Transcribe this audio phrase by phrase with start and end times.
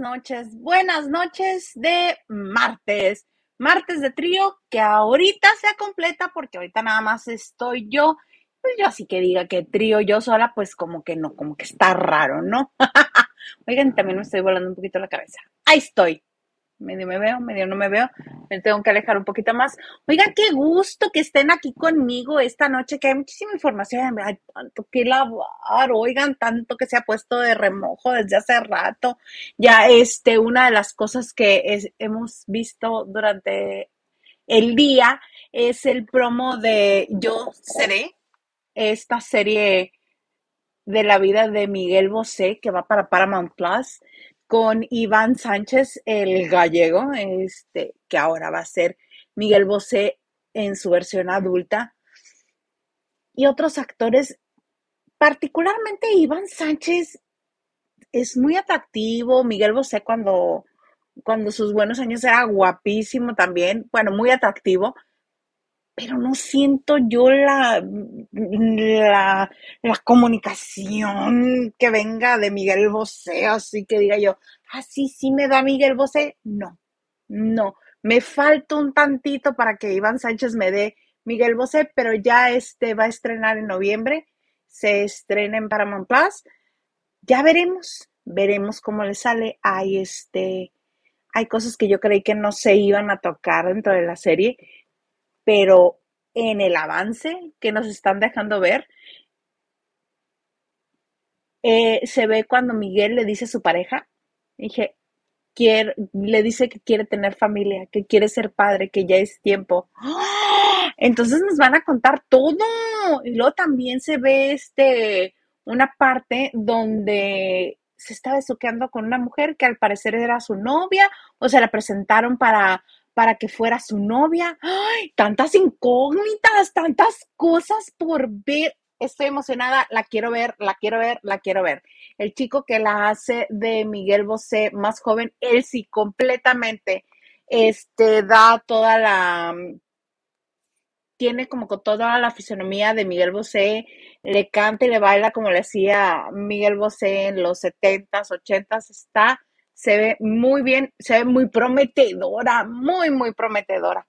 [0.00, 3.26] noches, buenas noches de martes,
[3.58, 8.16] martes de trío que ahorita se completa porque ahorita nada más estoy yo.
[8.60, 11.64] Pues yo así que diga que trío yo sola, pues como que no, como que
[11.64, 12.72] está raro, ¿no?
[13.66, 15.40] Oigan, también me estoy volando un poquito la cabeza.
[15.64, 16.22] Ahí estoy
[16.80, 18.08] medio me veo, medio no me veo,
[18.48, 19.76] me tengo que alejar un poquito más.
[20.06, 24.86] Oigan, qué gusto que estén aquí conmigo esta noche, que hay muchísima información, hay tanto
[24.90, 29.18] que lavar, oigan, tanto que se ha puesto de remojo desde hace rato.
[29.56, 33.90] Ya, este, una de las cosas que hemos visto durante
[34.46, 35.20] el día
[35.52, 38.16] es el promo de Yo Seré,
[38.74, 39.92] esta serie
[40.86, 44.00] de la vida de Miguel Bosé que va para Paramount Plus
[44.50, 48.98] con Iván Sánchez, el gallego, este, que ahora va a ser
[49.36, 50.18] Miguel Bosé
[50.52, 51.94] en su versión adulta,
[53.32, 54.40] y otros actores,
[55.18, 57.20] particularmente Iván Sánchez
[58.10, 60.64] es muy atractivo, Miguel Bosé cuando,
[61.22, 64.96] cuando sus buenos años era guapísimo también, bueno, muy atractivo,
[66.00, 67.84] pero no siento yo la,
[68.32, 69.50] la,
[70.02, 74.38] comunicación que venga de Miguel Bosé, así que diga yo,
[74.72, 76.38] ah, sí, sí me da Miguel Bosé.
[76.42, 76.78] No,
[77.28, 82.50] no, me falta un tantito para que Iván Sánchez me dé Miguel Bosé, pero ya
[82.50, 84.26] este va a estrenar en noviembre,
[84.66, 86.44] se estrena en Paramount Plus,
[87.20, 89.58] ya veremos, veremos cómo le sale.
[89.62, 90.72] Hay este,
[91.34, 94.56] hay cosas que yo creí que no se iban a tocar dentro de la serie
[95.50, 95.98] pero
[96.32, 98.86] en el avance que nos están dejando ver,
[101.64, 104.06] eh, se ve cuando Miguel le dice a su pareja,
[104.56, 104.94] dije,
[105.52, 109.90] quiere, le dice que quiere tener familia, que quiere ser padre, que ya es tiempo.
[109.96, 110.92] ¡Ah!
[110.96, 112.54] Entonces nos van a contar todo.
[113.24, 115.34] Y luego también se ve este
[115.64, 121.10] una parte donde se está besuqueando con una mujer que al parecer era su novia
[121.38, 122.84] o se la presentaron para
[123.14, 124.58] para que fuera su novia.
[124.62, 125.12] ¡Ay!
[125.14, 128.76] Tantas incógnitas, tantas cosas por ver.
[128.98, 131.82] Estoy emocionada, la quiero ver, la quiero ver, la quiero ver.
[132.18, 137.04] El chico que la hace de Miguel Bosé, más joven, él sí, completamente,
[137.46, 139.54] este, da toda la,
[141.20, 143.84] tiene como toda la fisonomía de Miguel Bosé,
[144.22, 149.38] le canta y le baila como le hacía Miguel Bosé en los 70s, 80s, está
[149.80, 154.06] se ve muy bien, se ve muy prometedora, muy, muy prometedora.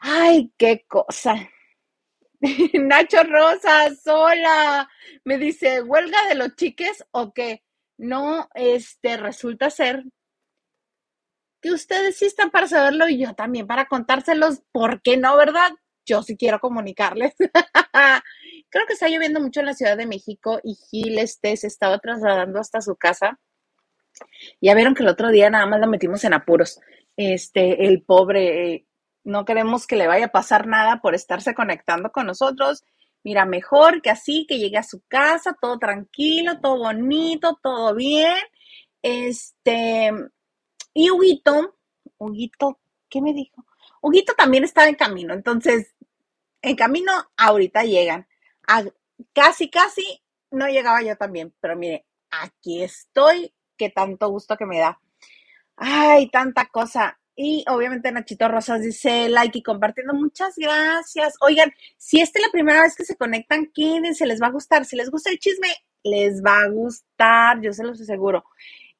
[0.00, 1.48] Ay, qué cosa.
[2.74, 4.88] Nacho Rosas, hola.
[5.24, 7.62] Me dice, ¿huelga de los chiques o qué?
[7.96, 10.02] No, este, resulta ser
[11.60, 15.70] que ustedes sí están para saberlo y yo también para contárselos, ¿por qué no, verdad?
[16.04, 17.32] Yo sí quiero comunicarles.
[18.70, 22.00] Creo que está lloviendo mucho en la Ciudad de México y Gil este se estaba
[22.00, 23.38] trasladando hasta su casa
[24.60, 26.80] ya vieron que el otro día nada más lo metimos en apuros.
[27.16, 28.86] Este, el pobre,
[29.24, 32.84] no queremos que le vaya a pasar nada por estarse conectando con nosotros.
[33.24, 38.36] Mira, mejor que así, que llegue a su casa, todo tranquilo, todo bonito, todo bien.
[39.02, 40.12] Este,
[40.94, 41.76] y Huguito,
[42.18, 43.64] Huguito, ¿qué me dijo?
[44.00, 45.94] Huguito también estaba en camino, entonces,
[46.60, 48.26] en camino ahorita llegan.
[49.32, 53.54] casi, casi no llegaba yo también, pero mire, aquí estoy
[53.90, 54.98] tanto gusto que me da.
[55.76, 57.18] Ay, tanta cosa.
[57.34, 60.14] Y obviamente Nachito Rosas dice like y compartiendo.
[60.14, 61.34] Muchas gracias.
[61.40, 64.84] Oigan, si esta es la primera vez que se conectan, quédense, les va a gustar.
[64.84, 65.68] Si les gusta el chisme,
[66.04, 68.44] les va a gustar, yo se los aseguro.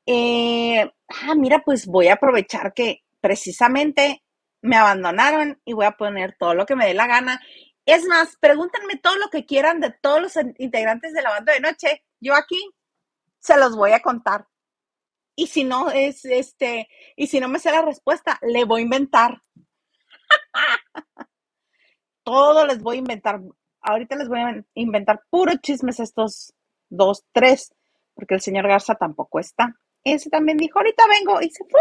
[0.07, 4.23] Eh, ah, mira, pues voy a aprovechar que precisamente
[4.63, 7.41] me abandonaron y voy a poner todo lo que me dé la gana.
[7.85, 11.61] Es más, pregúntenme todo lo que quieran de todos los integrantes de la banda de
[11.61, 12.05] noche.
[12.21, 12.59] Yo aquí
[13.41, 14.47] se los voy a contar.
[15.35, 18.85] Y si no es este, y si no me sé la respuesta, le voy a
[18.85, 19.43] inventar.
[22.25, 23.41] Todo les voy a inventar.
[23.81, 26.55] Ahorita les voy a inventar puro chismes estos
[26.89, 27.75] dos, tres,
[28.15, 29.75] porque el señor Garza tampoco está.
[30.05, 31.81] Ese también dijo, ahorita vengo y se fue.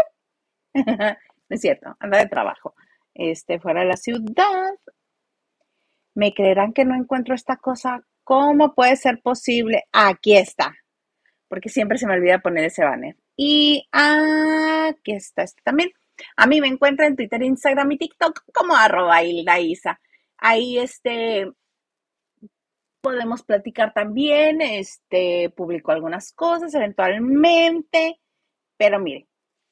[1.48, 2.74] no es cierto, anda de trabajo.
[3.14, 4.74] Este, fuera de la ciudad.
[6.14, 8.02] ¿Me creerán que no encuentro esta cosa?
[8.24, 9.84] ¿Cómo puede ser posible?
[9.92, 10.74] Aquí está.
[11.48, 13.16] Porque siempre se me olvida poner ese banner.
[13.36, 15.92] Y aquí está este también.
[16.36, 20.00] A mí me encuentra en Twitter, Instagram y TikTok como arroba Hilda Isa.
[20.38, 21.50] Ahí este,
[23.02, 28.20] podemos platicar también, este, publico algunas cosas eventualmente,
[28.76, 29.28] pero mire,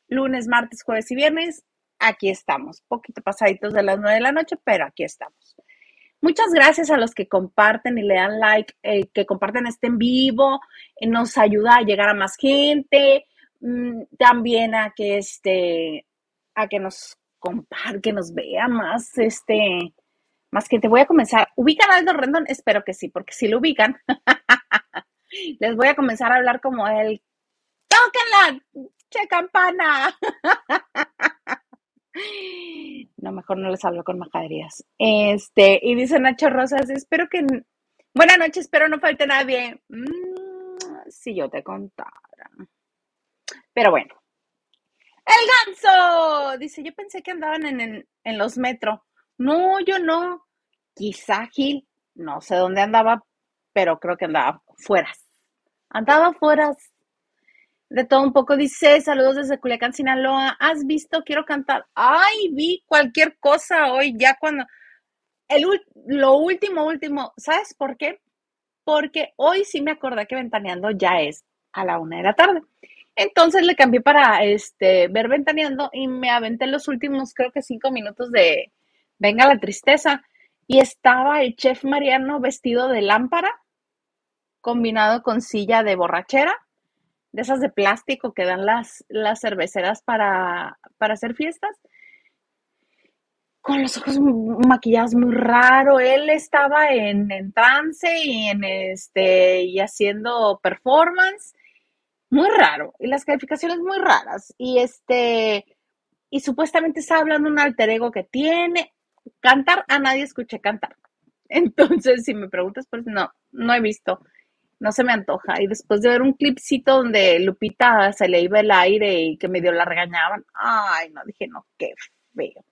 [0.08, 1.64] lunes, martes, jueves y viernes,
[1.98, 5.56] aquí estamos, poquito pasaditos de las nueve de la noche, pero aquí estamos.
[6.20, 9.96] Muchas gracias a los que comparten y le dan like, eh, que comparten este en
[9.96, 10.60] vivo,
[10.96, 13.26] eh, nos ayuda a llegar a más gente,
[14.18, 16.06] también a que este,
[16.54, 19.94] a que nos compar, que nos vea más, este,
[20.50, 21.48] más que te voy a comenzar.
[21.56, 22.44] ¿Ubican a Aldo Rendón?
[22.48, 23.96] Espero que sí, porque si lo ubican,
[25.60, 27.22] les voy a comenzar a hablar como el
[27.90, 28.62] ¡Tóquenla!
[29.10, 30.16] ¡Che campana!
[33.16, 34.84] No, mejor no les hablo con majaderías.
[34.98, 37.46] Este, y dice Nacho Rosas, espero que.
[38.12, 39.80] Buenas noches, espero no falte nadie.
[39.88, 42.50] Mm, si yo te contara.
[43.72, 44.14] Pero bueno.
[45.26, 46.58] ¡El ganso!
[46.58, 49.00] Dice, yo pensé que andaban en, en, los metros.
[49.38, 50.46] No, yo no.
[50.94, 53.24] Quizá Gil, no sé dónde andaba,
[53.72, 55.10] pero creo que andaba fuera.
[55.88, 56.72] Andaba fuera
[57.90, 58.56] de todo un poco.
[58.56, 60.56] Dice, saludos desde Culiacán, Sinaloa.
[60.58, 61.22] ¿Has visto?
[61.24, 61.86] Quiero cantar.
[61.94, 64.64] Ay, vi cualquier cosa hoy, ya cuando...
[65.48, 65.66] El,
[66.06, 68.20] lo último, último, ¿sabes por qué?
[68.84, 72.62] Porque hoy sí me acordé que Ventaneando ya es a la una de la tarde.
[73.20, 77.90] Entonces le cambié para este, ver Ventaneando y me aventé los últimos, creo que cinco
[77.90, 78.72] minutos de
[79.18, 80.22] Venga la Tristeza.
[80.66, 83.50] Y estaba el chef Mariano vestido de lámpara,
[84.60, 86.54] combinado con silla de borrachera
[87.32, 91.76] de esas de plástico que dan las, las cerveceras para, hacer fiestas,
[93.60, 94.18] con los ojos
[94.66, 96.00] maquillados muy raro.
[96.00, 101.54] Él estaba en, en, trance y en este y haciendo performance.
[102.30, 102.94] Muy raro.
[102.98, 104.54] Y las calificaciones muy raras.
[104.58, 105.64] Y este.
[106.30, 108.94] Y supuestamente está hablando un alter ego que tiene.
[109.40, 110.96] Cantar, a nadie escuché cantar.
[111.48, 114.20] Entonces, si me preguntas, pues no, no he visto
[114.80, 115.62] no se me antoja.
[115.62, 119.48] Y después de ver un clipcito donde Lupita se le iba el aire y que
[119.48, 121.92] medio la regañaban, ay, no, dije, no, qué
[122.34, 122.64] feo.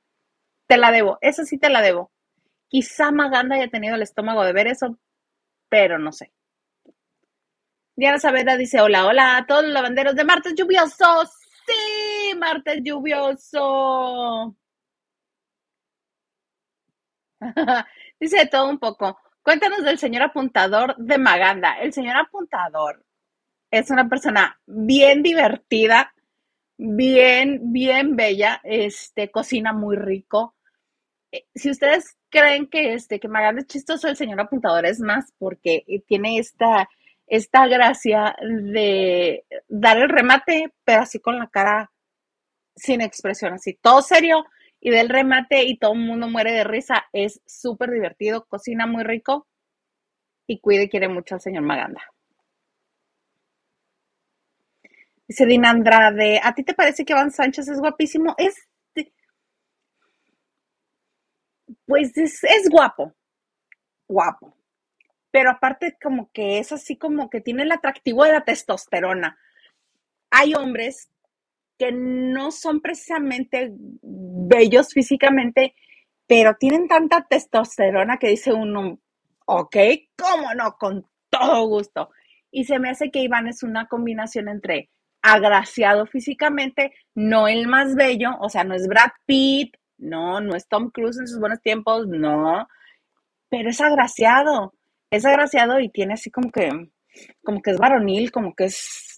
[0.67, 2.11] Te la debo, eso sí te la debo.
[2.69, 4.99] Quizá Maganda haya tenido el estómago de ver eso,
[5.69, 6.33] pero no sé.
[7.99, 11.25] Diana Saavedra dice, hola, hola a todos los lavanderos de martes lluvioso.
[11.67, 14.57] Sí, martes lluvioso.
[18.21, 19.19] dice todo un poco.
[19.43, 21.73] Cuéntanos del señor apuntador de Maganda.
[21.81, 23.05] El señor apuntador
[23.69, 26.15] es una persona bien divertida,
[26.77, 30.55] bien, bien bella, este, cocina muy rico.
[31.33, 35.33] Eh, si ustedes creen que, este, que Maganda es chistoso, el señor apuntador es más
[35.37, 36.89] porque tiene esta,
[37.29, 41.91] esta gracia de dar el remate, pero así con la cara
[42.77, 44.45] sin expresión, así todo serio
[44.81, 47.05] y del remate y todo el mundo muere de risa.
[47.13, 49.47] Es súper divertido, cocina muy rico
[50.47, 52.03] y cuide y quiere mucho al señor Maganda.
[55.29, 58.35] Dice Dina Andrade, ¿a ti te parece que Iván Sánchez es guapísimo?
[58.39, 58.67] Es,
[61.87, 63.15] pues es, es guapo,
[64.09, 64.58] guapo.
[65.39, 69.39] Pero aparte como que es así como que tiene el atractivo de la testosterona.
[70.33, 71.13] Hay hombres
[71.79, 75.77] que no son precisamente bellos físicamente,
[76.27, 78.99] pero tienen tanta testosterona que dice uno,
[79.47, 79.77] ok,
[80.17, 82.11] cómo no, con todo gusto.
[82.51, 84.91] Y se me hace que Iván es una combinación entre
[85.23, 90.67] agraciado físicamente, no el más bello, o sea, no es Brad Pitt, no, no es
[90.67, 92.67] Tom Cruise en sus buenos tiempos, no,
[93.49, 94.73] pero es agraciado,
[95.11, 96.71] es agraciado y tiene así como que,
[97.43, 99.09] como que es varonil, como que es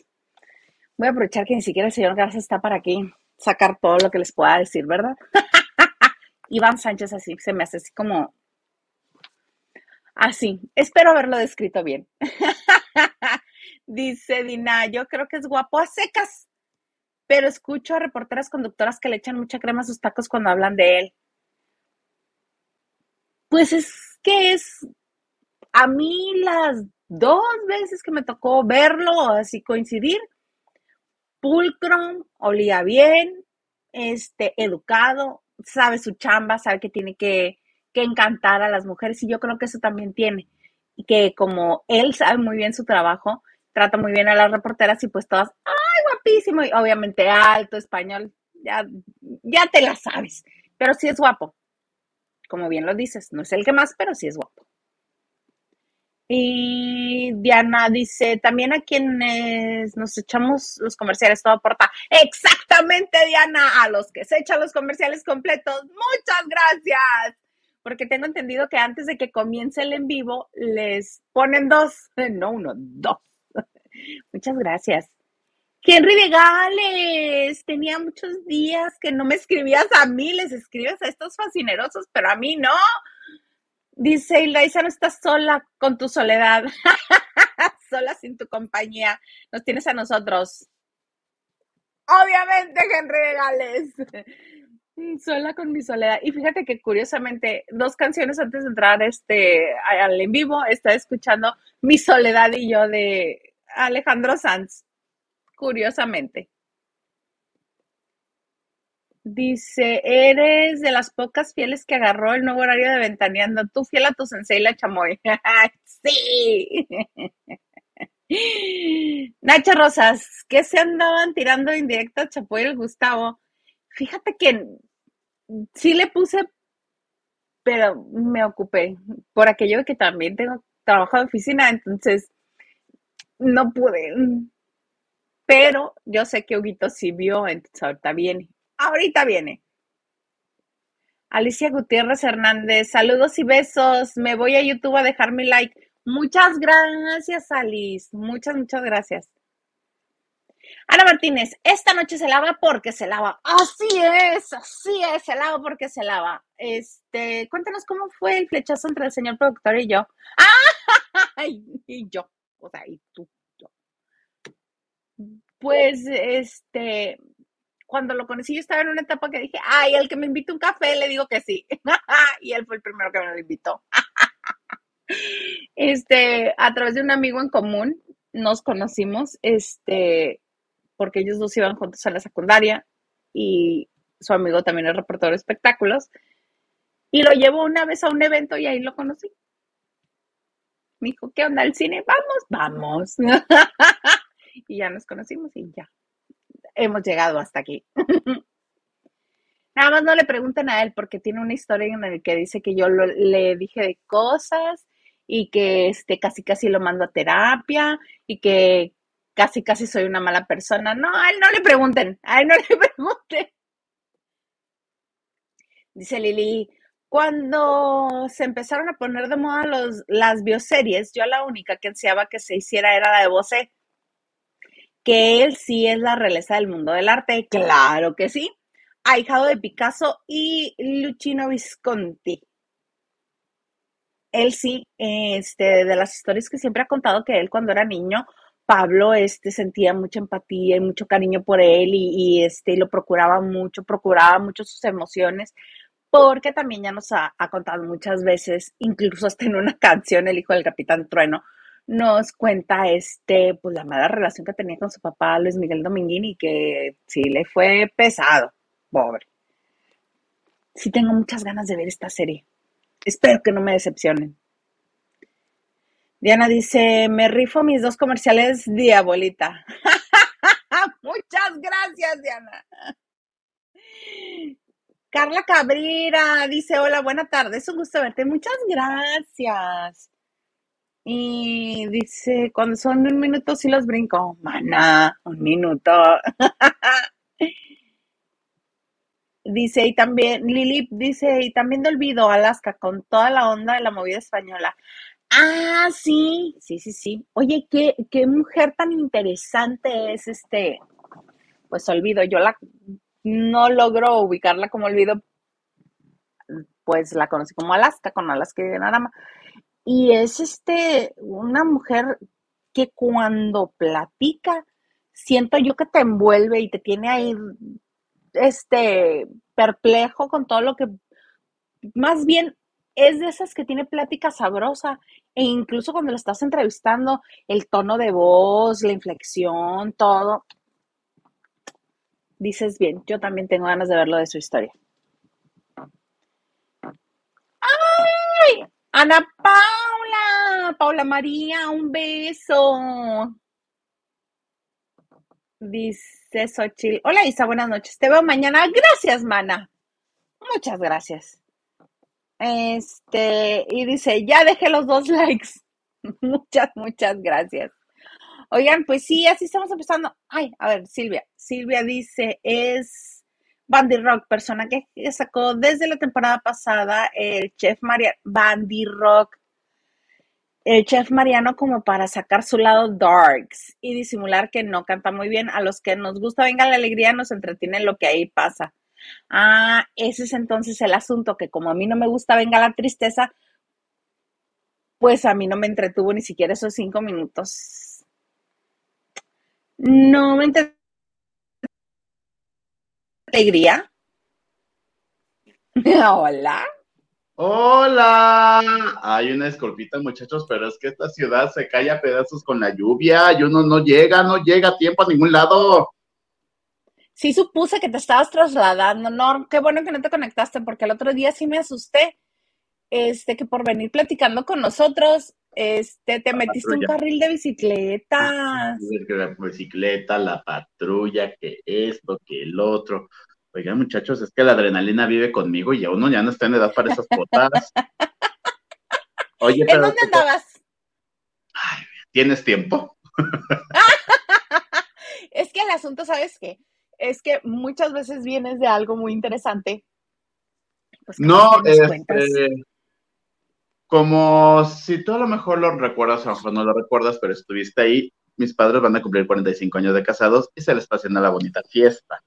[1.01, 4.11] Voy a aprovechar que ni siquiera el señor Garza está para aquí, sacar todo lo
[4.11, 5.17] que les pueda decir, ¿verdad?
[6.51, 8.35] Iván Sánchez así, se me hace así como...
[10.15, 12.07] Así, espero haberlo descrito bien.
[13.87, 16.51] Dice Dina, yo creo que es guapo a secas,
[17.27, 20.77] pero escucho a reporteras conductoras que le echan mucha crema a sus tacos cuando hablan
[20.77, 21.15] de él.
[23.49, 24.87] Pues es que es
[25.73, 30.19] a mí las dos veces que me tocó verlo, así coincidir,
[31.41, 33.45] pulcro, olía bien,
[33.93, 37.59] este, educado, sabe su chamba, sabe que tiene que,
[37.93, 40.49] encantar a las mujeres y yo creo que eso también tiene.
[40.97, 43.43] Y que como él sabe muy bien su trabajo,
[43.75, 46.63] trata muy bien a las reporteras y pues todas, ¡ay, guapísimo!
[46.65, 48.33] Y obviamente alto, español,
[48.65, 48.87] ya,
[49.43, 50.45] ya te la sabes,
[50.79, 51.55] pero sí es guapo.
[52.49, 54.67] Como bien lo dices, no es el que más, pero sí es guapo.
[56.33, 61.91] Y Diana dice, también a quienes nos echamos los comerciales, todo aporta.
[62.09, 67.37] Exactamente, Diana, a los que se echan los comerciales completos, muchas gracias.
[67.83, 71.97] Porque tengo entendido que antes de que comience el en vivo, les ponen dos,
[72.31, 73.17] no uno, dos.
[74.33, 75.11] Muchas gracias.
[75.83, 81.09] Henry de Gales, tenía muchos días que no me escribías a mí, les escribes a
[81.09, 82.71] estos fascinerosos, pero a mí no.
[84.03, 86.65] Dice Ilaisa, no estás sola con tu soledad,
[87.91, 89.21] sola sin tu compañía,
[89.53, 90.67] nos tienes a nosotros.
[92.09, 93.95] Obviamente, Henry Gales.
[95.23, 96.19] Sola con mi soledad.
[96.23, 101.55] Y fíjate que curiosamente, dos canciones antes de entrar este, al en vivo, estaba escuchando
[101.83, 104.87] Mi soledad y yo de Alejandro Sanz.
[105.57, 106.49] Curiosamente.
[109.33, 113.63] Dice, eres de las pocas fieles que agarró el nuevo horario de ventaneando.
[113.73, 115.21] Tú fiel a tu sensei la chamoy.
[115.85, 116.89] sí.
[119.41, 123.41] Nacha Rosas, ¿qué se andaban tirando indirecto a Chapoy y el Gustavo?
[123.91, 124.67] Fíjate que
[125.75, 126.39] sí le puse,
[127.63, 128.97] pero me ocupé
[129.33, 132.31] por aquello que también tengo trabajo de oficina, entonces
[133.39, 134.13] no pude.
[135.47, 138.49] Pero yo sé que Huguito sí vio, entonces ahorita viene.
[138.81, 139.63] Ahorita viene.
[141.29, 144.17] Alicia Gutiérrez Hernández, saludos y besos.
[144.17, 145.93] Me voy a YouTube a dejar mi like.
[146.07, 148.09] Muchas gracias, Alice.
[148.13, 149.29] Muchas, muchas gracias.
[150.87, 153.39] Ana Martínez, esta noche se lava porque se lava.
[153.45, 156.43] Así es, así es, se lava porque se lava.
[156.57, 160.07] Este, cuéntanos cómo fue el flechazo entre el señor productor y yo.
[161.37, 161.45] ¡Ah!
[161.47, 163.71] Y yo, o sea, y tú, yo.
[165.59, 167.19] Pues, este,
[167.91, 170.53] cuando lo conocí, yo estaba en una etapa que dije, ay, el que me invite
[170.53, 171.67] un café, le digo que sí.
[172.41, 173.83] y él fue el primero que me lo invitó.
[175.75, 178.01] este, a través de un amigo en común,
[178.33, 180.41] nos conocimos, este,
[180.97, 182.87] porque ellos dos iban juntos a la secundaria
[183.33, 186.11] y su amigo también es reportero de espectáculos.
[187.11, 189.33] Y lo llevo una vez a un evento y ahí lo conocí.
[191.01, 192.05] Me dijo, ¿qué onda el cine?
[192.07, 193.17] Vamos, vamos.
[194.69, 195.91] y ya nos conocimos y ya
[196.75, 197.85] hemos llegado hasta aquí.
[199.75, 202.61] Nada más no le pregunten a él porque tiene una historia en la que dice
[202.61, 204.87] que yo le dije de cosas
[205.27, 208.95] y que este, casi casi lo mando a terapia y que
[209.35, 210.95] casi casi soy una mala persona.
[210.95, 213.49] No, a él no le pregunten, a él no le pregunten.
[215.95, 216.69] Dice Lili,
[217.09, 222.27] cuando se empezaron a poner de moda los, las bioseries, yo la única que ansiaba
[222.27, 223.73] que se hiciera era la de Bosé
[225.05, 228.51] que él sí es la realeza del mundo del arte, claro que sí,
[229.05, 232.43] ahijado de Picasso y Luchino Visconti.
[234.33, 238.27] Él sí, este, de las historias que siempre ha contado que él cuando era niño,
[238.65, 243.83] Pablo este, sentía mucha empatía y mucho cariño por él y, este, lo procuraba mucho,
[243.83, 245.55] procuraba mucho sus emociones,
[246.11, 250.39] porque también ya nos ha, ha contado muchas veces, incluso hasta en una canción, El
[250.39, 251.43] hijo del capitán Trueno,
[251.87, 256.37] nos cuenta este, pues la mala relación que tenía con su papá Luis Miguel Dominguini,
[256.37, 258.53] que sí le fue pesado,
[258.91, 259.27] pobre.
[260.75, 262.45] Sí tengo muchas ganas de ver esta serie.
[263.05, 264.37] Espero que no me decepcionen.
[266.21, 269.65] Diana dice, me rifo mis dos comerciales, diabolita.
[271.03, 272.67] muchas gracias, Diana.
[275.11, 278.25] Carla Cabrera dice, hola, buena tarde, es un gusto verte.
[278.25, 280.11] Muchas gracias.
[281.05, 284.37] Y dice, cuando son un minuto sí los brinco.
[284.43, 285.91] Mana, un minuto.
[289.45, 293.81] dice, y también, Lili dice, y también de olvido Alaska con toda la onda de
[293.81, 294.77] la movida española.
[295.31, 297.27] Ah, sí, sí, sí, sí.
[297.35, 300.81] Oye, qué, qué mujer tan interesante es este,
[301.69, 302.23] pues olvido.
[302.25, 302.57] Yo la
[303.25, 305.23] no logro ubicarla como olvido,
[306.85, 309.13] pues la conocí como Alaska, con Alaska y más.
[309.93, 312.17] Y es este, una mujer
[312.73, 314.65] que cuando platica,
[315.13, 317.35] siento yo que te envuelve y te tiene ahí,
[318.35, 320.87] este, perplejo con todo lo que,
[321.93, 322.57] más bien
[322.95, 325.01] es de esas que tiene plática sabrosa
[325.35, 330.47] e incluso cuando la estás entrevistando, el tono de voz, la inflexión, todo,
[332.39, 334.73] dices bien, yo también tengo ganas de verlo de su historia.
[337.61, 338.71] ¡Ay!
[338.93, 343.33] Ana Paula, Paula María, un beso.
[345.61, 347.01] Dice Xochitl.
[347.05, 347.99] Hola Isa, buenas noches.
[347.99, 348.67] Te veo mañana.
[348.67, 349.71] Gracias, mana.
[350.53, 351.41] Muchas gracias.
[352.39, 355.51] Este, y dice, ya dejé los dos likes.
[356.21, 357.71] muchas, muchas gracias.
[358.51, 360.17] Oigan, pues sí, así estamos empezando.
[360.29, 361.25] Ay, a ver, Silvia.
[361.37, 363.20] Silvia dice, es
[363.71, 369.37] Bandy Rock, persona que sacó desde la temporada pasada el chef María Bandy Rock,
[370.65, 375.29] el chef Mariano como para sacar su lado darks y disimular que no canta muy
[375.29, 375.49] bien.
[375.51, 378.75] A los que nos gusta Venga la Alegría nos entretiene lo que ahí pasa.
[379.31, 382.73] Ah, ese es entonces el asunto, que como a mí no me gusta Venga la
[382.73, 383.33] Tristeza,
[384.99, 388.05] pues a mí no me entretuvo ni siquiera esos cinco minutos.
[389.79, 390.80] No me entretuvo
[393.33, 393.91] alegría.
[395.75, 396.65] Hola.
[397.37, 398.61] Hola.
[399.03, 402.75] Hay una escorpita, muchachos, pero es que esta ciudad se cae a pedazos con la
[402.75, 405.89] lluvia y uno no llega, no llega a tiempo a ningún lado.
[407.15, 410.91] Sí supuse que te estabas trasladando, no, qué bueno que no te conectaste porque el
[410.91, 412.19] otro día sí me asusté,
[412.91, 418.79] este, que por venir platicando con nosotros, este, te metiste un carril de bicicletas.
[419.09, 423.09] La bicicleta, la patrulla, que esto, que el otro.
[423.53, 426.55] Oigan, muchachos, es que la adrenalina vive conmigo y a uno ya no está en
[426.55, 427.73] edad para esas botas.
[429.41, 429.79] Oye, pero.
[429.79, 430.45] ¿En dónde andabas?
[431.55, 432.97] Ay, ¿tienes tiempo?
[435.33, 436.61] es que el asunto, ¿sabes qué?
[436.99, 439.85] Es que muchas veces vienes de algo muy interesante.
[441.05, 442.05] Pues, no, este,
[443.91, 447.19] como si tú a lo mejor lo recuerdas, o a lo mejor no lo recuerdas,
[447.21, 450.85] pero estuviste ahí, mis padres van a cumplir 45 años de casados y se les
[450.85, 452.23] está haciendo la bonita fiesta.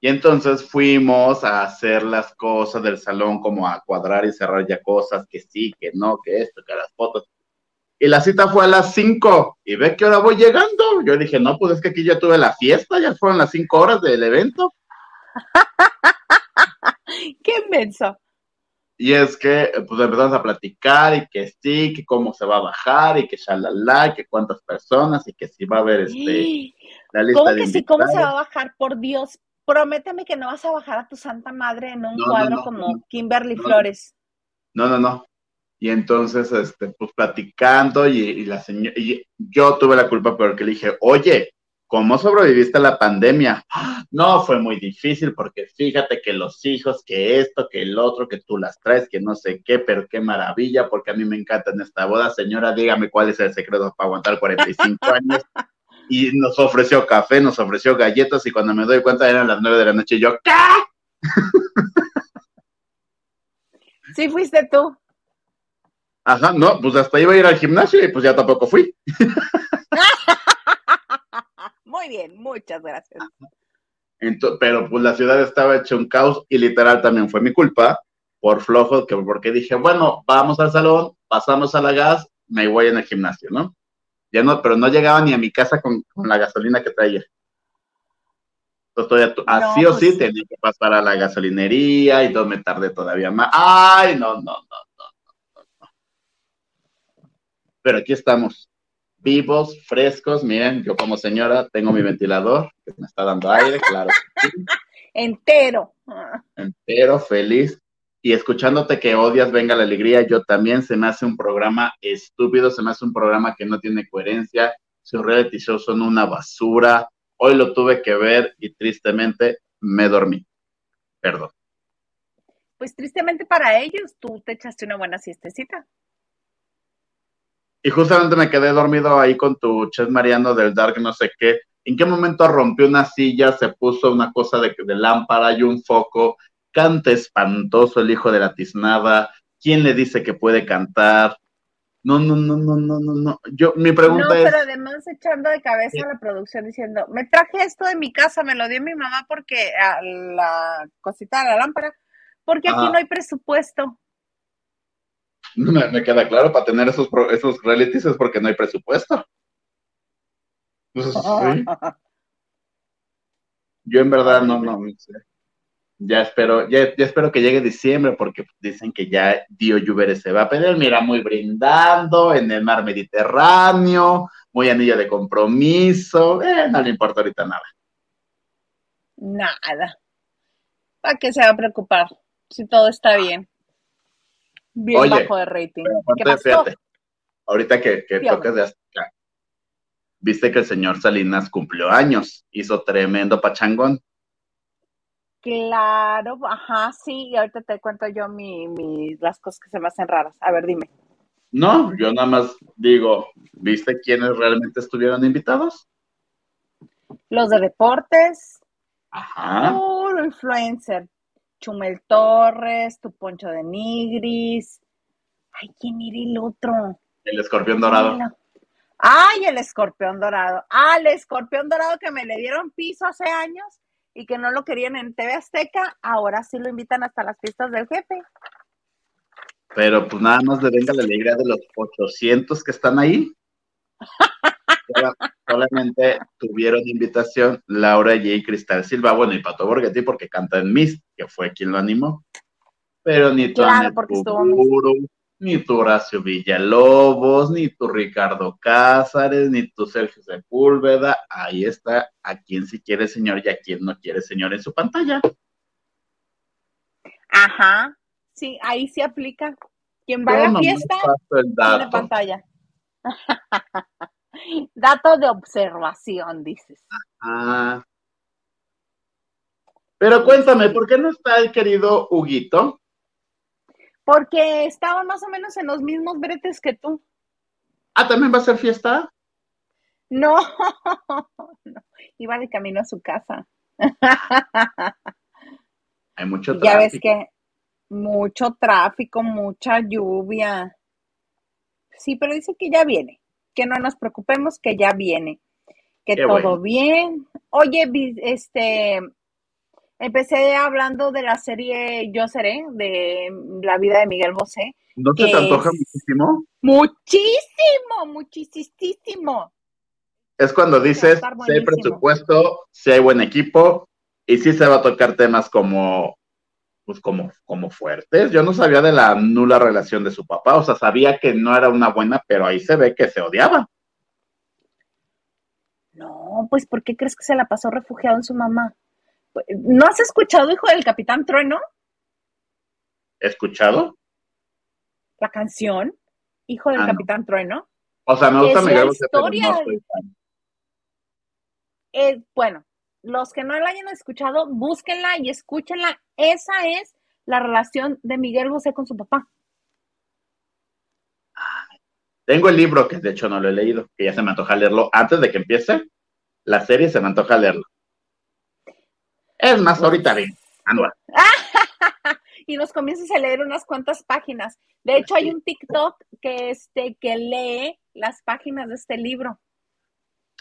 [0.00, 4.82] Y entonces fuimos a hacer las cosas del salón, como a cuadrar y cerrar ya
[4.82, 7.28] cosas, que sí, que no, que esto, que las fotos.
[8.00, 11.00] Y la cita fue a las 5 y ve que ahora voy llegando.
[11.06, 13.78] Yo dije, no, pues es que aquí ya tuve la fiesta, ya fueron las 5
[13.78, 14.74] horas del evento.
[17.44, 18.18] Qué inmenso.
[19.00, 22.62] Y es que pues empezamos a platicar y que sí, que cómo se va a
[22.62, 26.74] bajar y que shalala, que cuántas personas y que si va a haber este
[27.12, 27.84] la lista ¿Cómo que sí?
[27.84, 28.74] ¿Cómo se va a bajar?
[28.76, 32.64] Por Dios, prométeme que no vas a bajar a tu santa madre en un cuadro
[32.64, 34.16] como Kimberly Flores.
[34.74, 35.24] No, no, no.
[35.78, 40.64] Y entonces, este, pues platicando y, y la señora, y yo tuve la culpa porque
[40.64, 41.52] le dije, oye,
[41.88, 43.64] ¿Cómo sobreviviste a la pandemia?
[44.10, 48.40] No, fue muy difícil porque fíjate que los hijos, que esto, que el otro, que
[48.40, 51.70] tú las traes, que no sé qué, pero qué maravilla, porque a mí me encanta
[51.70, 52.28] en esta boda.
[52.28, 55.42] Señora, dígame cuál es el secreto para aguantar 45 años.
[56.10, 59.78] Y nos ofreció café, nos ofreció galletas y cuando me doy cuenta eran las 9
[59.78, 60.52] de la noche y yo, ¿qué?
[64.14, 64.96] Sí, fuiste tú.
[66.24, 68.92] Ajá, no, pues hasta iba a ir al gimnasio y pues ya tampoco fui.
[71.98, 73.24] Muy bien, muchas gracias.
[74.60, 77.98] pero pues la ciudad estaba hecha un caos y literal también fue mi culpa
[78.38, 82.86] por flojo, que porque dije, bueno, vamos al salón, pasamos a la gas, me voy
[82.86, 83.74] en el gimnasio, ¿no?
[84.30, 87.24] Ya no, pero no llegaba ni a mi casa con, la gasolina que traía.
[88.94, 92.90] Entonces, así o sí pues tenía que pasar a la gasolinería y todo me tardé
[92.90, 93.48] todavía más.
[93.52, 94.54] Ay, no, no, no,
[94.98, 95.06] no,
[95.56, 95.88] no, no.
[97.82, 98.68] Pero aquí estamos
[99.18, 100.44] vivos, frescos.
[100.44, 104.10] Miren, yo como señora tengo mi ventilador que me está dando aire, claro.
[105.14, 105.94] Entero.
[106.56, 107.80] Entero, feliz.
[108.20, 112.70] Y escuchándote que odias Venga la Alegría, yo también se me hace un programa estúpido,
[112.70, 114.74] se me hace un programa que no tiene coherencia.
[115.02, 117.08] Sus reality shows son una basura.
[117.36, 120.44] Hoy lo tuve que ver y tristemente me dormí.
[121.20, 121.50] Perdón.
[122.76, 125.86] Pues tristemente para ellos, tú te echaste una buena siestecita.
[127.82, 131.60] Y justamente me quedé dormido ahí con tu chef Mariano del Dark, no sé qué.
[131.84, 135.82] ¿En qué momento rompió una silla, se puso una cosa de, de lámpara y un
[135.82, 136.36] foco?
[136.72, 139.30] Canta espantoso el hijo de la tiznada.
[139.60, 141.36] ¿Quién le dice que puede cantar?
[142.04, 143.40] No, no, no, no, no, no, no.
[143.52, 144.44] Yo, mi pregunta es.
[144.44, 148.42] No, pero además echando de cabeza la producción diciendo, me traje esto de mi casa,
[148.42, 151.92] me lo dio mi mamá porque a la cosita de la lámpara,
[152.44, 153.98] porque aquí no hay presupuesto.
[155.58, 159.24] Me, queda claro, para tener esos, esos realities es porque no hay presupuesto.
[163.84, 164.80] Yo en verdad no, no,
[165.98, 170.42] Ya espero, ya, espero que llegue diciembre porque dicen que ya Dio Lluvere se va
[170.42, 176.80] a pedir, mira, muy brindando en el mar Mediterráneo, muy anillo de compromiso, eh, no
[176.82, 177.64] le importa ahorita nada.
[179.16, 179.98] Nada.
[181.00, 182.06] ¿Para qué se va a preocupar
[182.48, 183.48] si todo está bien?
[184.80, 185.84] Bien bajo de rating.
[187.46, 189.12] ahorita que, que tocas de Azteca,
[190.20, 193.98] viste que el señor Salinas cumplió años, hizo tremendo pachangón.
[195.40, 199.88] Claro, ajá, sí, y ahorita te cuento yo mi, mi, las cosas que se me
[199.88, 200.36] hacen raras.
[200.40, 200.88] A ver, dime.
[201.50, 205.88] No, yo nada más digo, ¿viste quiénes realmente estuvieron invitados?
[207.30, 208.60] Los de deportes.
[209.10, 209.72] Ajá.
[209.72, 211.08] Puro influencer.
[211.60, 214.80] Chumel Torres, tu Poncho de Nigris.
[215.52, 217.00] Ay, ¿quién era el otro?
[217.24, 218.18] El escorpión dorado.
[218.98, 220.64] Ay, el escorpión dorado.
[220.70, 223.66] Ah, el escorpión dorado que me le dieron piso hace años
[224.14, 227.70] y que no lo querían en TV Azteca, ahora sí lo invitan hasta las pistas
[227.70, 228.20] del jefe.
[229.74, 233.32] Pero pues nada más le venga la alegría de los 800 que están ahí.
[235.48, 238.28] solamente tuvieron invitación Laura J.
[238.28, 241.78] y Cristal Silva, bueno, y Pato Borghetti porque canta en Miss, que fue quien lo
[241.78, 242.24] animó.
[243.02, 245.08] Pero ni tu Claro, Puguru,
[245.38, 251.16] ni tu Horacio Villalobos, ni tu Ricardo Cázares, ni tu Sergio Sepúlveda.
[251.30, 254.74] Ahí está a quien sí quiere señor y a quien no quiere señor en su
[254.74, 255.20] pantalla.
[257.30, 257.96] Ajá,
[258.34, 259.54] sí, ahí sí aplica.
[260.04, 260.96] Quien va a la nomás fiesta
[261.30, 261.90] tiene dato.
[261.90, 262.44] pantalla.
[264.74, 266.84] Dato de observación, dices.
[267.20, 267.82] Ah.
[269.98, 272.80] Pero cuéntame, ¿por qué no está el querido Huguito?
[274.04, 277.02] Porque estaba más o menos en los mismos bretes que tú.
[277.94, 279.12] Ah, ¿también va a ser fiesta?
[280.08, 280.36] No,
[281.64, 281.82] no,
[282.16, 283.46] iba de camino a su casa.
[286.16, 287.00] Hay mucho Y ya ves tráfico.
[287.02, 287.26] que
[287.90, 290.76] mucho tráfico, mucha lluvia.
[291.98, 293.17] Sí, pero dice que ya viene,
[293.58, 295.40] que no nos preocupemos, que ya viene,
[296.06, 296.60] que Qué todo bueno.
[296.60, 297.26] bien.
[297.50, 297.90] Oye,
[298.22, 299.00] este,
[299.98, 303.28] empecé hablando de la serie Yo Seré, de
[303.60, 304.76] la vida de Miguel Bosé.
[304.94, 306.44] ¿No que te antoja muchísimo?
[306.62, 309.52] Muchísimo, muchísimo.
[310.38, 313.88] Es cuando dices, si hay presupuesto, si hay buen equipo,
[314.24, 316.16] y sí se va a tocar temas como,
[316.88, 318.30] pues como, como fuertes.
[318.30, 321.54] Yo no sabía de la nula relación de su papá, o sea, sabía que no
[321.54, 323.68] era una buena, pero ahí se ve que se odiaba.
[325.92, 328.72] No, pues ¿por qué crees que se la pasó refugiado en su mamá?
[329.34, 331.60] Pues, ¿No has escuchado, hijo del Capitán Trueno?
[333.20, 333.98] ¿Escuchado?
[335.20, 335.94] La canción,
[336.46, 336.92] Hijo del Ah, no.
[336.92, 337.68] Capitán Trueno.
[338.04, 340.16] O sea, me gusta Miguel no historia fan.
[341.92, 342.64] Eh, bueno,
[343.02, 346.00] los que no la hayan escuchado, búsquenla y escúchenla.
[346.16, 346.94] Esa es
[347.26, 349.28] la relación de Miguel Bosé con su papá.
[352.24, 354.54] Tengo el libro, que de hecho no lo he leído, que ya se me antoja
[354.54, 355.88] leerlo antes de que empiece
[356.44, 357.62] la serie, se me antoja leerlo.
[359.38, 360.92] Es más, ahorita bien, Anual.
[362.46, 364.58] y nos comienzas a leer unas cuantas páginas.
[364.82, 369.40] De hecho, hay un TikTok que, este, que lee las páginas de este libro.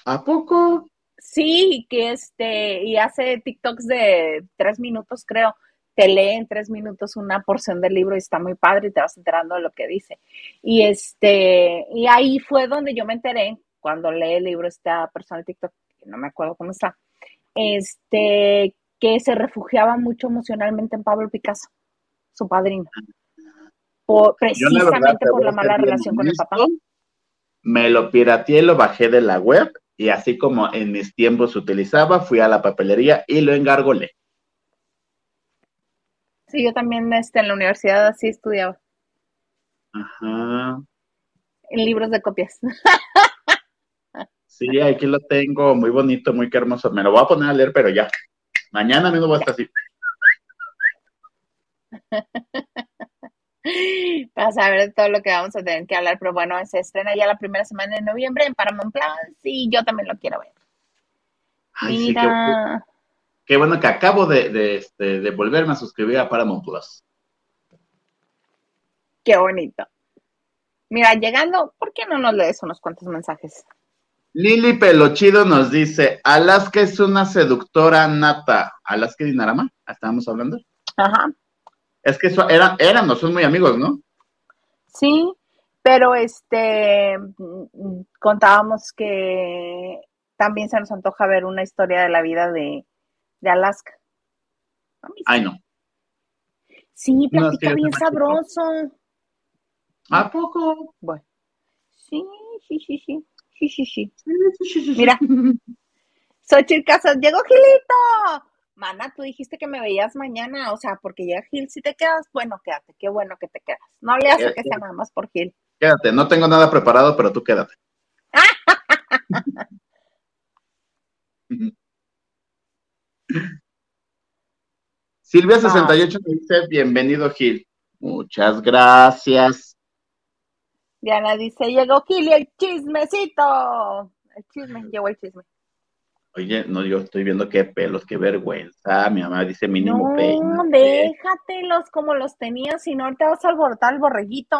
[0.05, 0.89] ¿A poco?
[1.17, 5.55] Sí, que este, y hace TikToks de tres minutos, creo.
[5.95, 9.01] Te lee en tres minutos una porción del libro y está muy padre y te
[9.01, 10.19] vas enterando de lo que dice.
[10.61, 15.39] Y este, y ahí fue donde yo me enteré, cuando lee el libro esta persona
[15.39, 16.95] de TikTok, que no me acuerdo cómo está,
[17.55, 21.67] este, que se refugiaba mucho emocionalmente en Pablo Picasso,
[22.31, 22.89] su padrino.
[24.05, 26.57] Por, Yo, la verdad, precisamente te por la mala relación con el papá.
[27.63, 31.59] Me lo pirateé, lo bajé de la web y así como en mis tiempos se
[31.59, 34.11] utilizaba, fui a la papelería y lo engargolé.
[36.47, 38.79] Sí, yo también este, en la universidad así estudiaba,
[39.91, 40.79] Ajá.
[41.69, 42.59] en libros de copias.
[44.45, 46.89] Sí, aquí lo tengo, muy bonito, muy hermoso.
[46.89, 48.07] Me lo voy a poner a leer, pero ya.
[48.71, 49.69] Mañana mismo voy a estar así.
[54.33, 57.27] para saber todo lo que vamos a tener que hablar, pero bueno, se estrena ya
[57.27, 59.03] la primera semana de noviembre en Paramount Plus
[59.43, 60.51] y yo también lo quiero ver.
[61.73, 62.85] Ay, sí, qué, Mira,
[63.45, 67.03] qué bueno que acabo de, de, este, de volverme a suscribir a Paramount Plus.
[69.23, 69.85] qué bonito.
[70.89, 73.65] Mira, llegando, ¿por qué no nos lees unos cuantos mensajes?
[74.33, 78.75] Lili Pelochido nos dice, Alaska es una seductora nata.
[78.83, 79.69] ¿Alaska Dinarama?
[79.85, 80.59] ¿Estábamos hablando?
[80.95, 81.31] Ajá,
[82.07, 83.99] Es que eso, eran, eran, no son muy amigos, ¿no?
[84.87, 85.29] sí,
[85.81, 87.17] pero este,
[88.17, 89.99] contábamos que
[90.37, 92.85] también se nos antoja ver una historia de la vida de,
[93.41, 93.91] de Alaska.
[95.25, 95.57] Ay, no.
[96.93, 98.61] Sí, No, platica bien sabroso.
[100.09, 100.95] ¿A poco?
[101.01, 101.25] Bueno,
[101.93, 102.23] sí,
[102.69, 104.15] sí, sí, sí, sí, sí,
[104.65, 104.95] sí.
[104.97, 105.19] Mira.
[106.41, 108.56] Xochitl Casas, llegó Gilito.
[108.77, 112.27] Mana, tú dijiste que me veías mañana, o sea, porque ya Gil, si te quedas,
[112.31, 113.79] bueno, quédate, qué bueno que te quedas.
[114.01, 115.55] No le hace que sea nada más por Gil.
[115.79, 117.73] Quédate, no tengo nada preparado, pero tú quédate.
[125.23, 127.67] Silvia68 me dice, bienvenido Gil.
[127.99, 129.75] Muchas gracias.
[131.01, 134.11] Diana dice, llegó Gil y el chismecito.
[134.35, 135.41] El chisme, llegó el chisme.
[136.37, 139.09] Oye, no, yo estoy viendo qué pelos, qué vergüenza.
[139.09, 143.95] Mi mamá dice mínimo No, déjatelos como los tenías, si no ahorita vas a alborotar
[143.95, 144.55] el borreguito.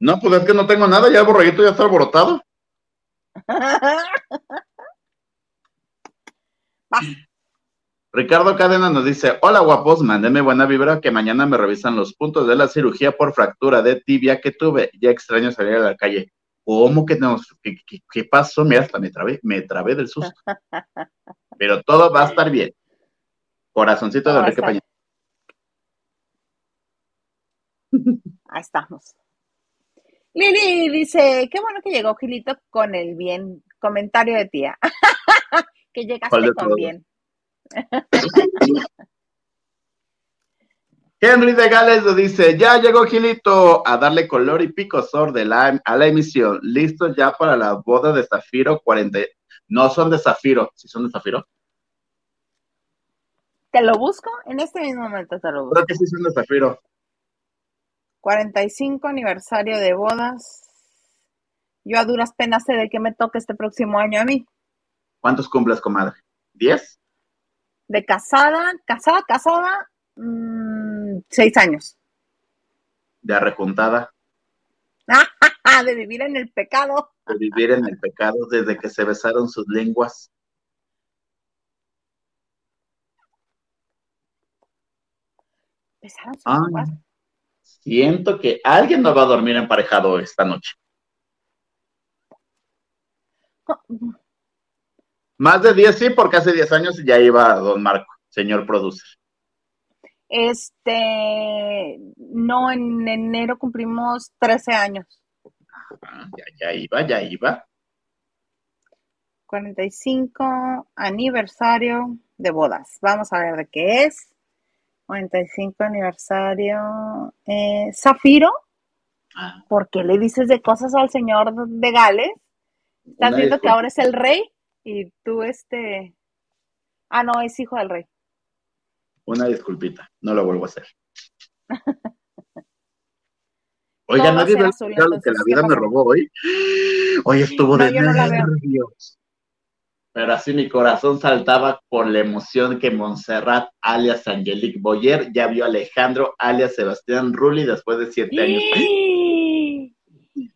[0.00, 2.42] No, pues es que no tengo nada, ya el borreguito ya está alborotado.
[6.92, 6.98] Va.
[8.12, 12.48] Ricardo Cadena nos dice, hola guapos, mándeme buena vibra que mañana me revisan los puntos
[12.48, 14.90] de la cirugía por fractura de tibia que tuve.
[15.00, 16.32] Ya extraño salir a la calle.
[16.66, 17.36] ¿Cómo que no?
[17.62, 17.76] ¿Qué,
[18.12, 18.64] qué, pasó?
[18.64, 20.34] Mira, hasta me trabé, me trabé del susto.
[21.58, 22.74] Pero todo va a estar bien.
[23.70, 24.80] Corazoncito de Enrique Peña.
[28.48, 29.14] Ahí estamos.
[30.34, 33.62] Lili dice, qué bueno que llegó Gilito con el bien.
[33.78, 34.76] Comentario de tía.
[35.92, 37.06] que llegaste con bien.
[41.18, 45.80] Henry de Gales lo dice, ya llegó Gilito a darle color y picosor de la,
[45.82, 46.60] a la emisión.
[46.62, 49.20] Listos ya para la boda de Zafiro 40.
[49.68, 51.46] No son de Zafiro, si son de Zafiro.
[53.70, 55.74] Te lo busco, en este mismo momento te lo busco.
[55.74, 56.80] Creo que sí son de Zafiro.
[58.20, 60.68] 45 aniversario de bodas.
[61.84, 64.44] Yo a duras penas sé de qué me toca este próximo año a mí.
[65.20, 66.16] ¿Cuántos cumples, comadre?
[66.52, 66.98] ¿Diez?
[67.88, 71.96] De casada, casada, casada, mmm, seis años.
[73.22, 74.12] De arrejuntada.
[75.84, 77.12] de vivir en el pecado.
[77.26, 80.30] De vivir en el pecado desde que se besaron sus lenguas.
[86.00, 86.90] ¿Besaron sus lenguas?
[87.62, 90.72] Siento que alguien no va a dormir emparejado esta noche.
[95.38, 99.06] Más de 10 sí, porque hace 10 años ya iba don Marco, señor producer.
[100.38, 105.06] Este, no, en enero cumplimos 13 años.
[106.36, 107.66] ya, ya iba, ya iba.
[109.46, 112.98] 45 aniversario de bodas.
[113.00, 114.28] Vamos a ver de qué es.
[115.06, 117.32] 45 aniversario.
[117.46, 118.50] Eh, Zafiro.
[119.34, 119.64] Ah.
[119.70, 122.30] ¿Por qué le dices de cosas al señor de Gales?
[123.06, 124.52] Estás viendo que ahora es el rey
[124.84, 126.14] y tú este...
[127.08, 128.06] Ah, no, es hijo del rey.
[129.26, 130.86] Una disculpita, no lo vuelvo a hacer.
[134.08, 136.30] Oiga, nadie ve lo que la vida me robó hoy.
[137.24, 139.18] Hoy estuvo de nervios.
[140.12, 145.64] Pero así mi corazón saltaba por la emoción que Montserrat, alias Angelique Boyer, ya vio
[145.64, 148.62] a Alejandro, alias Sebastián Rulli, después de siete años.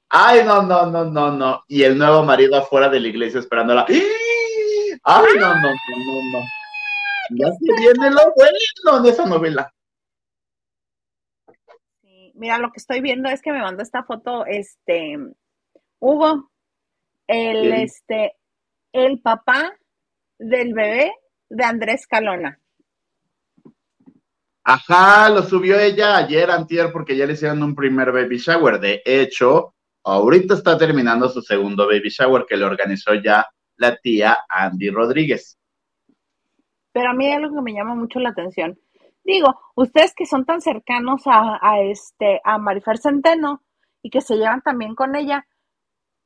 [0.08, 1.64] Ay, no, no, no, no, no.
[1.66, 3.84] Y el nuevo marido afuera de la iglesia esperándola.
[3.88, 6.59] Ay, no, no, no, no, no.
[7.30, 9.72] Ya se viene lo bueno de esa novela.
[12.02, 15.16] Sí, mira, lo que estoy viendo es que me mandó esta foto, este,
[15.98, 16.50] Hugo,
[17.26, 18.36] el, este,
[18.92, 19.76] el papá
[20.38, 21.12] del bebé
[21.48, 22.58] de Andrés Calona.
[24.64, 28.78] Ajá, lo subió ella ayer, antier, porque ya le hicieron un primer baby shower.
[28.78, 34.38] De hecho, Ahorita está terminando su segundo baby shower que le organizó ya la tía
[34.48, 35.58] Andy Rodríguez.
[36.92, 38.78] Pero a mí hay algo que me llama mucho la atención.
[39.24, 43.62] Digo, ustedes que son tan cercanos a, este a Marifer Centeno
[44.02, 45.46] y que se llevan también con ella,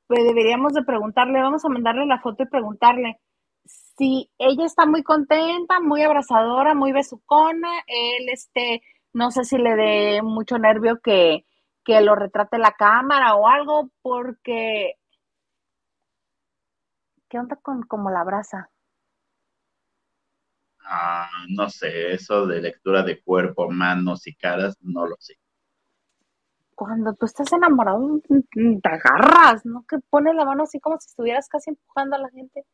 [0.06, 3.20] pues deberíamos de preguntarle, vamos a mandarle la foto y preguntarle
[3.64, 9.74] si ella está muy contenta, muy abrazadora, muy besucona, él este, no sé si le
[9.76, 11.46] dé mucho nervio que,
[11.84, 14.94] que lo retrate la cámara o algo, porque
[17.28, 18.70] ¿qué onda con como la brasa?
[20.96, 25.34] Ah, no sé, eso de lectura de cuerpo, manos y caras, no lo sé.
[26.72, 29.84] Cuando tú estás enamorado, te agarras, ¿no?
[29.88, 32.64] Que pones la mano así como si estuvieras casi empujando a la gente.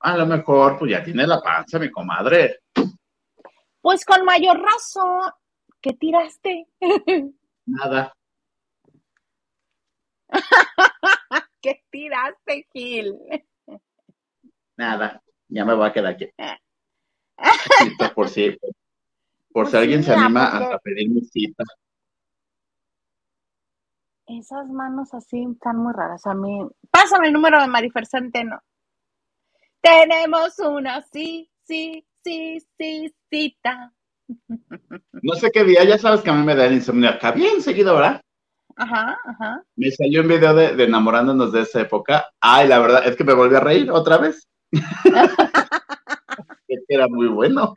[0.00, 2.60] A lo mejor, pues ya tiene la panza, mi comadre.
[3.80, 5.32] Pues con mayor razón,
[5.80, 6.66] ¿qué tiraste?
[7.64, 8.14] Nada.
[11.62, 13.18] ¿Qué tiraste, Gil?
[14.76, 16.28] Nada, ya me voy a quedar aquí.
[18.14, 18.50] por si,
[19.52, 21.64] por si pues alguien se anima a pedir mi cita.
[24.26, 26.26] Esas manos así están muy raras.
[26.26, 28.60] A mí, pásame el número de Marifer Centeno.
[29.80, 33.92] Tenemos una, sí, sí, sí, sí, cita.
[35.10, 37.60] No sé qué día, ya sabes que a mí me da el insomnio acá bien
[37.60, 38.22] seguido, ¿verdad?
[38.76, 39.62] Ajá, ajá.
[39.76, 42.26] Me salió un video de, enamorándonos de esa época.
[42.40, 44.48] Ay, la verdad es que me volví a reír otra vez.
[46.88, 47.74] era muy bueno.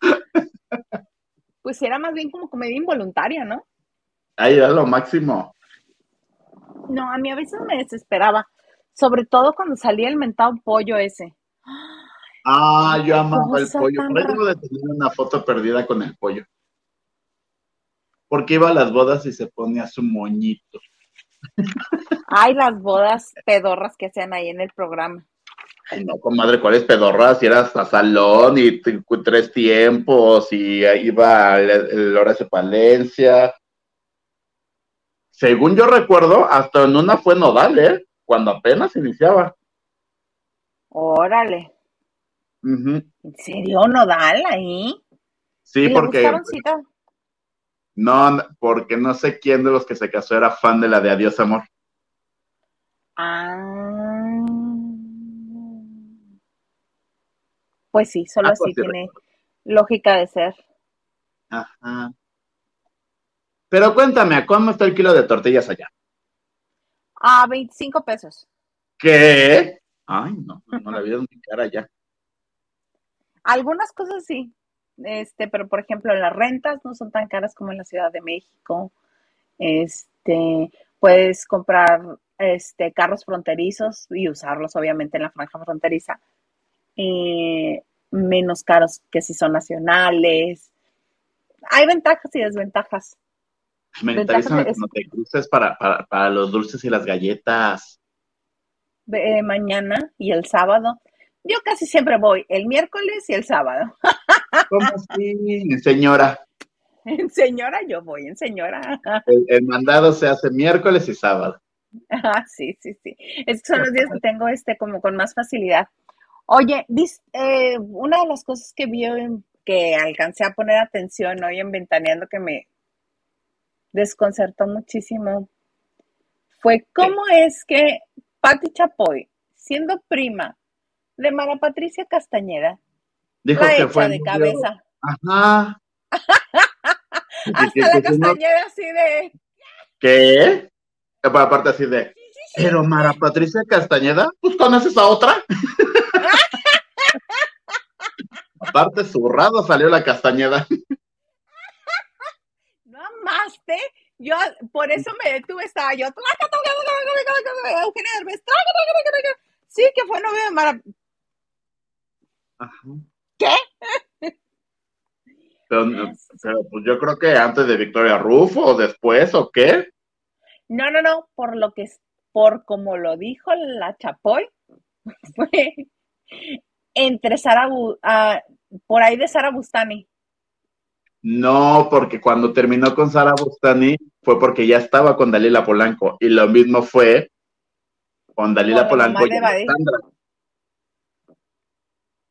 [1.61, 3.65] pues era más bien como comedia involuntaria, ¿no?
[4.37, 5.55] Ay, era lo máximo.
[6.89, 8.47] No, a mí a veces me desesperaba,
[8.93, 11.35] sobre todo cuando salía el mentado pollo ese.
[12.45, 14.07] Ah, yo amaba el pollo.
[14.07, 16.45] Por ahí tengo de tener una foto perdida con el pollo.
[18.27, 20.79] Porque iba a las bodas y se ponía su moñito.
[22.27, 25.25] Ay, las bodas pedorras que hacían ahí en el programa.
[25.91, 27.39] Ay, no, comadre, ¿cuáles pedorras?
[27.39, 28.81] Si era hasta salón y
[29.23, 33.53] tres tiempos y iba el, el Horacio Palencia.
[35.29, 38.05] según yo recuerdo, hasta en una fue Nodal, ¿eh?
[38.25, 39.55] Cuando apenas iniciaba.
[40.89, 41.71] Órale.
[42.63, 44.99] ¿En serio, Nodal ahí?
[45.61, 46.31] Sí, porque.
[47.95, 51.11] No, porque no sé quién de los que se casó era fan de la de
[51.11, 51.63] Adiós Amor.
[53.15, 54.04] Ah.
[57.95, 59.09] Pues sí, solo ah, así pues tiene
[59.63, 60.53] lógica de ser.
[61.49, 62.11] Ajá.
[63.69, 65.89] Pero cuéntame, ¿cómo está el kilo de tortillas allá?
[67.21, 68.49] A 25 pesos.
[68.97, 69.79] ¿Qué?
[70.07, 71.87] Ay, no, no la vi muy cara ya.
[73.45, 74.53] Algunas cosas sí,
[74.97, 78.19] este, pero por ejemplo las rentas no son tan caras como en la Ciudad de
[78.19, 78.91] México.
[79.57, 82.01] Este, puedes comprar
[82.39, 86.19] este carros fronterizos y usarlos obviamente en la franja fronteriza.
[86.95, 87.81] Eh,
[88.11, 90.71] menos caros que si son nacionales.
[91.69, 93.17] Hay ventajas y desventajas.
[94.01, 97.99] Mentalízame cuando te cruces para, para, para, los dulces y las galletas.
[99.11, 100.99] Eh, mañana y el sábado.
[101.43, 103.97] Yo casi siempre voy el miércoles y el sábado.
[104.69, 106.39] ¿Cómo así, señora?
[107.05, 108.99] En señora yo voy, en señora.
[109.47, 111.61] El, mandado se hace miércoles y sábado.
[112.09, 113.15] Ah, sí, sí, sí.
[113.45, 115.87] Es que son los días que tengo este como con más facilidad.
[116.47, 116.85] Oye,
[117.33, 119.03] eh, una de las cosas que vi
[119.65, 122.67] que alcancé a poner atención hoy en Ventaneando que me
[123.91, 125.49] desconcertó muchísimo
[126.59, 127.99] fue cómo es que
[128.39, 130.55] Patti Chapoy, siendo prima
[131.17, 132.79] de Mara Patricia Castañeda,
[133.43, 134.83] Dijo que fue de cabeza.
[135.01, 135.79] Ajá.
[137.53, 139.31] Hasta la Castañeda así de.
[139.99, 140.71] ¿Qué?
[141.21, 142.11] Aparte así de.
[142.55, 145.43] Pero Mara Patricia Castañeda, pues conoces a otra.
[148.67, 150.67] Aparte, zurrado salió la Castañeda.
[152.85, 153.77] No amaste.
[154.17, 154.35] Yo,
[154.71, 156.07] por eso me detuve, estaba yo.
[157.83, 158.41] Eugenia Derbez.
[159.67, 160.81] Sí, que fue novio de Mara.
[162.57, 162.81] Ajá.
[163.37, 163.53] ¿Qué?
[165.67, 165.85] Pero,
[166.71, 169.89] pues yo creo que antes de Victoria Rufo o después o qué.
[170.67, 171.89] No, no, no, por lo que
[172.31, 174.47] por como lo dijo la Chapoy,
[175.35, 175.75] fue
[176.93, 177.67] entre Sara,
[178.85, 180.07] por ahí de Sara Bustani.
[181.21, 186.29] No, porque cuando terminó con Sara Bustani fue porque ya estaba con Dalila Polanco y
[186.29, 187.31] lo mismo fue
[188.35, 189.29] con Dalila Polanco y.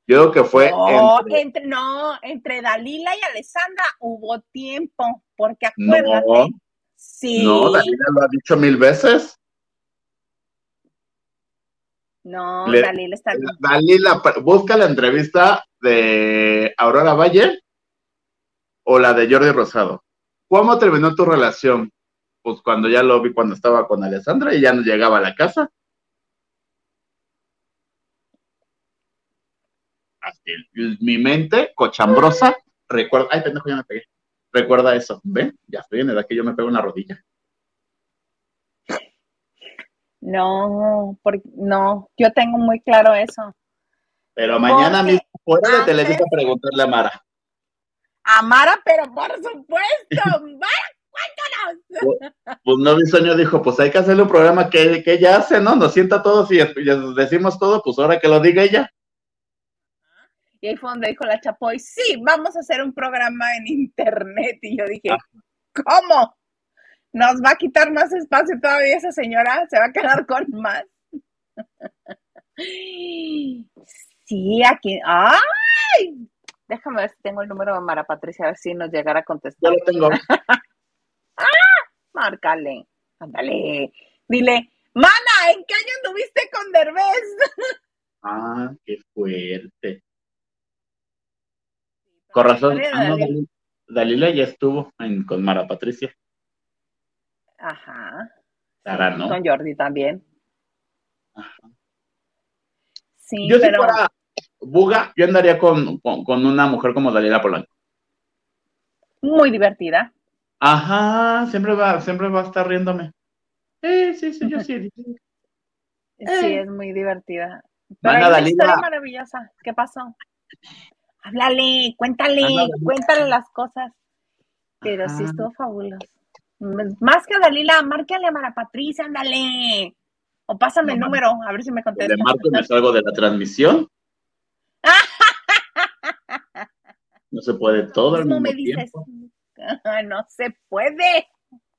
[0.07, 0.71] Yo creo que fue.
[0.71, 1.67] No entre...
[1.67, 6.27] no, entre Dalila y Alessandra hubo tiempo, porque acuérdate.
[6.27, 6.47] No,
[6.95, 7.43] sí.
[7.45, 9.41] No, Dalila lo ha dicho mil veces.
[12.25, 13.33] No, Dalila está.
[13.59, 17.61] Dalila, busca la entrevista de Aurora Valle
[18.85, 20.03] o la de Jordi Rosado.
[20.49, 21.91] ¿Cómo terminó tu relación?
[22.43, 25.35] Pues cuando ya lo vi cuando estaba con Alessandra y ya no llegaba a la
[25.35, 25.71] casa.
[31.01, 32.57] mi mente cochambrosa
[32.89, 34.05] recuerda, ay pendejo, ya me pegué,
[34.53, 35.59] recuerda eso, ¿ven?
[35.67, 37.23] Ya estoy en edad que yo me pego en la rodilla.
[40.25, 43.55] No, porque, no, yo tengo muy claro eso.
[44.33, 47.25] Pero mañana mismo fuera de Televisa preguntarle a Mara.
[48.25, 49.61] A Mara, pero por supuesto,
[50.41, 51.85] Mara, cuéntanos.
[51.89, 55.37] Pues, pues, no, mi sueño dijo, pues hay que hacerle un programa que, que ella
[55.37, 55.77] hace, ¿no?
[55.77, 58.91] Nos sienta todos y, y decimos todo, pues ahora que lo diga ella.
[60.63, 64.57] Y ahí fue donde dijo la Chapoy, sí, vamos a hacer un programa en internet.
[64.63, 65.11] Y yo dije,
[65.75, 66.35] ¿cómo?
[67.15, 69.67] ¿Nos va a quitar más espacio todavía esa señora?
[69.71, 70.85] ¿Se va a quedar con más?
[74.25, 75.01] Sí, aquí.
[75.07, 76.29] ¡Ay!
[76.67, 79.25] Déjame ver si tengo el número de Mara Patricia, a ver si nos llegara a
[79.25, 79.73] contestar.
[79.73, 80.11] Yo lo tengo.
[81.37, 81.47] ¡Ah!
[82.13, 82.89] Márcale.
[83.21, 83.93] Ándale.
[84.27, 87.37] Dile, Mana, ¿en qué año anduviste con Derbez?
[88.23, 90.03] ah, qué fuerte.
[92.33, 93.17] Con razón, ah,
[93.87, 94.31] Dalila.
[94.31, 94.93] ya estuvo
[95.27, 96.13] con Mara Patricia.
[97.65, 98.31] Ajá.
[99.17, 99.29] ¿no?
[99.29, 100.23] Con Jordi también.
[101.35, 101.71] Ajá.
[103.17, 103.83] Sí, yo pero...
[103.83, 104.09] si fuera
[104.61, 107.75] Buga, yo andaría con, una mujer como Dalila Polanco.
[109.23, 110.13] Muy divertida.
[110.61, 113.13] Ajá, siempre va, siempre va a estar riéndome.
[113.83, 114.91] Sí, sí, sí, yo sí.
[116.17, 117.63] Sí, es muy divertida.
[118.01, 119.53] Pero historia maravillosa.
[119.63, 120.17] ¿Qué pasó?
[121.23, 122.47] háblale, cuéntale,
[122.83, 123.93] cuéntale las cosas.
[124.81, 126.14] Pero sí estuvo fabuloso.
[126.59, 129.95] Más que a Dalila, márcale a Mara Patricia, ándale.
[130.47, 132.15] O pásame el número, a ver si me contesta.
[132.15, 133.89] ¿Le marco y me salgo de la transmisión?
[137.31, 138.41] no se puede todo el mundo.
[138.41, 138.93] me dices?
[140.07, 141.27] no se puede.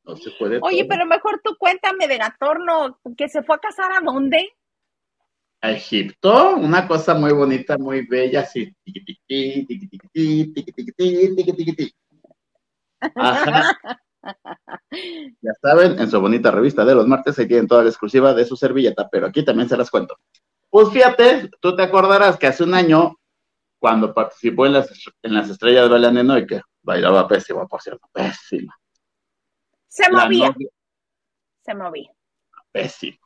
[0.04, 0.60] No se puede.
[0.62, 0.90] Oye, todo.
[0.90, 4.50] pero mejor tú cuéntame de Gatorno, que se fue a casar a dónde?
[5.62, 8.76] A Egipto, una cosa muy bonita, muy bella, así.
[13.16, 13.78] Ajá.
[15.42, 18.46] Ya saben, en su bonita revista de los martes se tienen toda la exclusiva de
[18.46, 20.18] su servilleta, pero aquí también se las cuento.
[20.70, 23.16] Pues fíjate, tú te acordarás que hace un año,
[23.78, 24.90] cuando participó en las,
[25.22, 28.76] en las estrellas de Belén y que bailaba pésimo, por cierto, pésima.
[29.88, 30.70] Se La movía, novia,
[31.62, 32.12] se movía.
[32.72, 33.18] pésimo.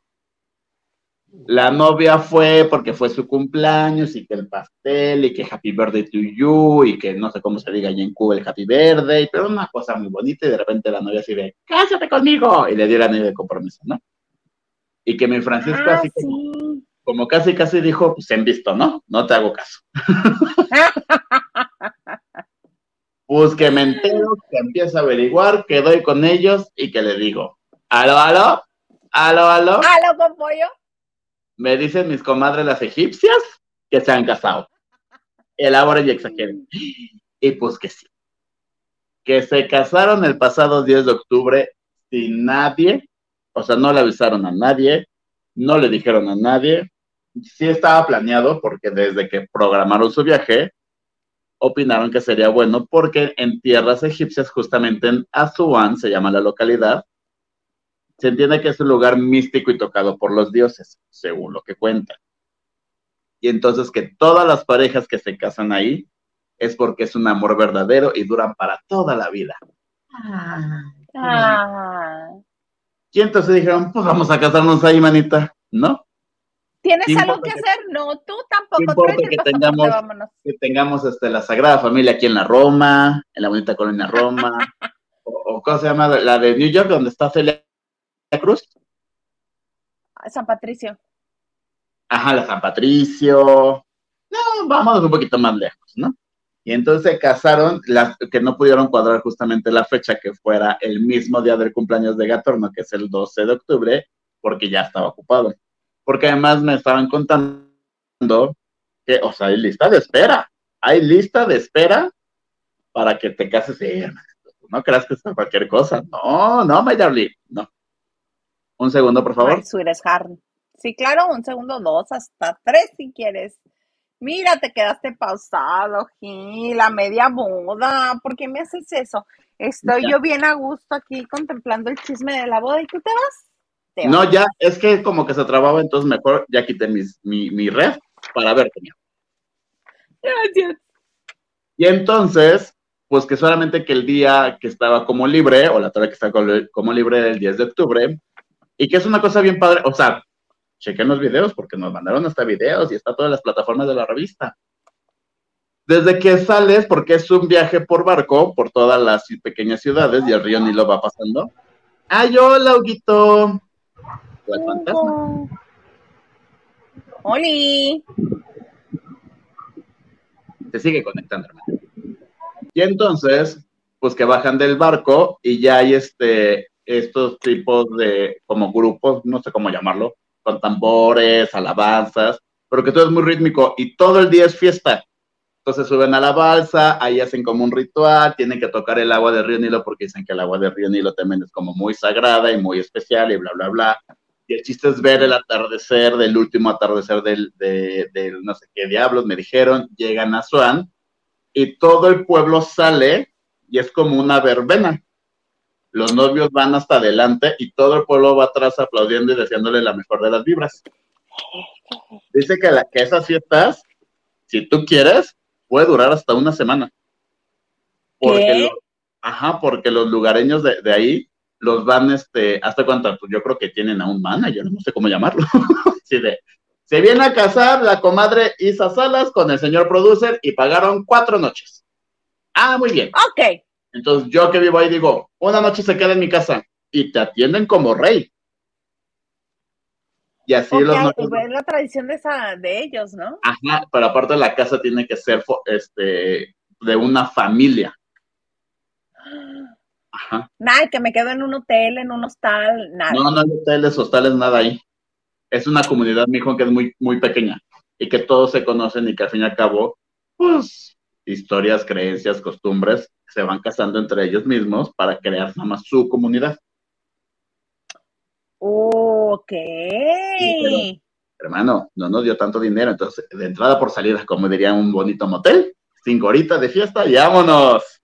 [1.46, 6.04] La novia fue porque fue su cumpleaños y que el pastel y que happy birthday
[6.04, 9.28] to you y que no sé cómo se diga allá en Cuba el happy birthday,
[9.30, 12.74] pero una cosa muy bonita y de repente la novia así de, cásate conmigo y
[12.74, 13.98] le dio el anillo de compromiso, ¿no?
[15.04, 16.10] Y que mi Francisco Ah, así
[17.02, 19.02] como, casi casi dijo, pues en visto, ¿no?
[19.06, 19.80] No te hago caso.
[23.32, 27.16] Pues que me entero, que empiezo a averiguar, que doy con ellos y que le
[27.16, 28.64] digo, aló, aló,
[29.12, 29.74] aló, aló.
[29.74, 30.66] ¿Aló con pollo?
[31.60, 33.36] Me dicen mis comadres las egipcias
[33.90, 34.66] que se han casado.
[35.58, 36.66] Elaboren y exageren.
[37.38, 38.06] Y pues que sí.
[39.22, 41.68] Que se casaron el pasado 10 de octubre
[42.08, 43.06] sin nadie,
[43.52, 45.06] o sea, no le avisaron a nadie,
[45.54, 46.90] no le dijeron a nadie.
[47.42, 50.72] Sí estaba planeado porque desde que programaron su viaje,
[51.58, 57.04] opinaron que sería bueno porque en tierras egipcias, justamente en Asuán, se llama la localidad,
[58.20, 61.74] se entiende que es un lugar místico y tocado por los dioses, según lo que
[61.76, 62.16] cuentan.
[63.40, 66.06] Y entonces que todas las parejas que se casan ahí
[66.58, 69.56] es porque es un amor verdadero y duran para toda la vida.
[71.14, 72.30] Ah.
[73.12, 76.06] Y entonces dijeron, pues vamos a casarnos ahí, manita, ¿no?
[76.82, 77.84] ¿Tienes ¿Qué algo que que- hacer?
[77.90, 78.34] No, tú
[78.78, 79.06] ¿Qué tampoco.
[79.06, 80.28] Tráete que tengamos- vámonos.
[80.44, 84.52] Que tengamos este, la Sagrada Familia aquí en la Roma, en la bonita colonia Roma,
[85.24, 86.08] o, o ¿cómo se llama?
[86.08, 87.62] La de New York, donde está Celia
[88.38, 88.68] Cruz.
[90.28, 90.98] San Patricio.
[92.08, 93.84] Ajá, la San Patricio.
[94.30, 96.14] No, vámonos un poquito más lejos, ¿no?
[96.62, 101.00] Y entonces se casaron, las que no pudieron cuadrar justamente la fecha que fuera el
[101.00, 104.06] mismo día del cumpleaños de Gatorno, que es el 12 de octubre,
[104.40, 105.54] porque ya estaba ocupado.
[106.04, 108.56] Porque además me estaban contando
[109.06, 110.50] que, o sea, hay lista de espera.
[110.82, 112.10] Hay lista de espera
[112.92, 113.78] para que te cases.
[113.78, 114.04] Sí,
[114.68, 116.02] no creas que es cualquier cosa.
[116.10, 117.68] No, no, my darling, no.
[118.80, 119.62] Un segundo, por favor.
[119.62, 123.60] Sí, claro, un segundo, dos, hasta tres si quieres.
[124.20, 128.18] Mira, te quedaste pausado, Gil, la media boda.
[128.22, 129.26] ¿Por qué me haces eso?
[129.58, 130.12] Estoy Ya.
[130.12, 133.50] yo bien a gusto aquí contemplando el chisme de la boda y tú te vas.
[133.94, 134.30] Te No, vas.
[134.30, 137.98] ya, es que como que se trababa, entonces mejor ya quité mis, mi, mi red
[138.34, 138.80] para verte.
[140.22, 140.76] Gracias.
[141.76, 142.74] Y entonces,
[143.08, 146.30] pues que solamente que el día que estaba como libre, o la tarde que está
[146.72, 148.18] como libre era el 10 de octubre,
[148.80, 150.24] y que es una cosa bien padre, o sea,
[150.78, 154.06] chequen los videos porque nos mandaron hasta videos y está todas las plataformas de la
[154.06, 154.56] revista.
[155.86, 160.32] Desde que sales, porque es un viaje por barco, por todas las pequeñas ciudades y
[160.32, 161.52] el río Nilo va pasando.
[162.08, 163.60] ¡Ay, hola, Huguito!
[164.46, 165.60] ¿El fantasma?
[167.22, 168.02] Oli.
[170.72, 171.80] se sigue conectando, hermano.
[172.72, 173.62] Y entonces,
[173.98, 179.40] pues que bajan del barco y ya hay este, estos tipos de, como grupos, no
[179.42, 182.38] sé cómo llamarlo, con tambores, alabanzas,
[182.68, 185.04] pero que todo es muy rítmico y todo el día es fiesta.
[185.64, 189.30] Entonces suben a la balsa, ahí hacen como un ritual, tienen que tocar el agua
[189.30, 191.94] del río Nilo porque dicen que el agua del río Nilo también es como muy
[191.94, 194.00] sagrada y muy especial y bla, bla, bla.
[194.48, 198.66] Y el chiste es ver el atardecer del último atardecer del, de, del no sé
[198.74, 200.90] qué diablos, me dijeron, llegan a Swan
[201.52, 203.34] y todo el pueblo sale
[203.68, 205.00] y es como una verbena.
[205.92, 209.92] Los novios van hasta adelante y todo el pueblo va atrás aplaudiendo y deseándole la
[209.92, 210.82] mejor de las vibras.
[212.32, 213.82] Dice que, la, que esas fiestas,
[214.46, 215.36] si tú quieres,
[215.66, 216.90] puede durar hasta una semana.
[218.18, 218.58] Porque ¿Qué?
[218.60, 218.78] lo-
[219.22, 223.58] ajá, porque los lugareños de, de ahí los van, este, hasta cuánto, pues yo creo
[223.58, 225.46] que tienen a un manager, no sé cómo llamarlo.
[226.04, 226.40] Sí, de,
[226.86, 231.38] se viene a casar la comadre Isa Salas con el señor producer y pagaron cuatro
[231.38, 231.84] noches.
[232.52, 233.10] Ah, muy bien.
[233.14, 233.62] Ok.
[233.92, 237.18] Entonces yo que vivo ahí digo, una noche se queda en mi casa y te
[237.18, 238.30] atienden como rey.
[240.46, 243.38] Y así Ok, los novios- es la tradición de, esa, de ellos, ¿no?
[243.42, 247.94] Ajá, pero aparte la casa tiene que ser este de una familia.
[250.12, 250.50] Ajá.
[250.58, 253.12] Nada, que me quedo en un hotel, en un hostal, nada.
[253.12, 254.80] No, no hay hoteles, hostales, nada ahí.
[255.50, 257.60] Es una comunidad, mijo, que es muy, muy pequeña
[257.98, 259.98] y que todos se conocen y que al fin y al cabo,
[260.36, 266.08] pues, historias, creencias, costumbres, se van casando entre ellos mismos para crear nada más su
[266.08, 266.58] comunidad.
[268.58, 269.52] Ok.
[271.38, 275.26] Hermano, no nos dio tanto dinero, entonces de entrada por salida, como diría un bonito
[275.26, 278.00] motel, cinco horitas de fiesta vámonos.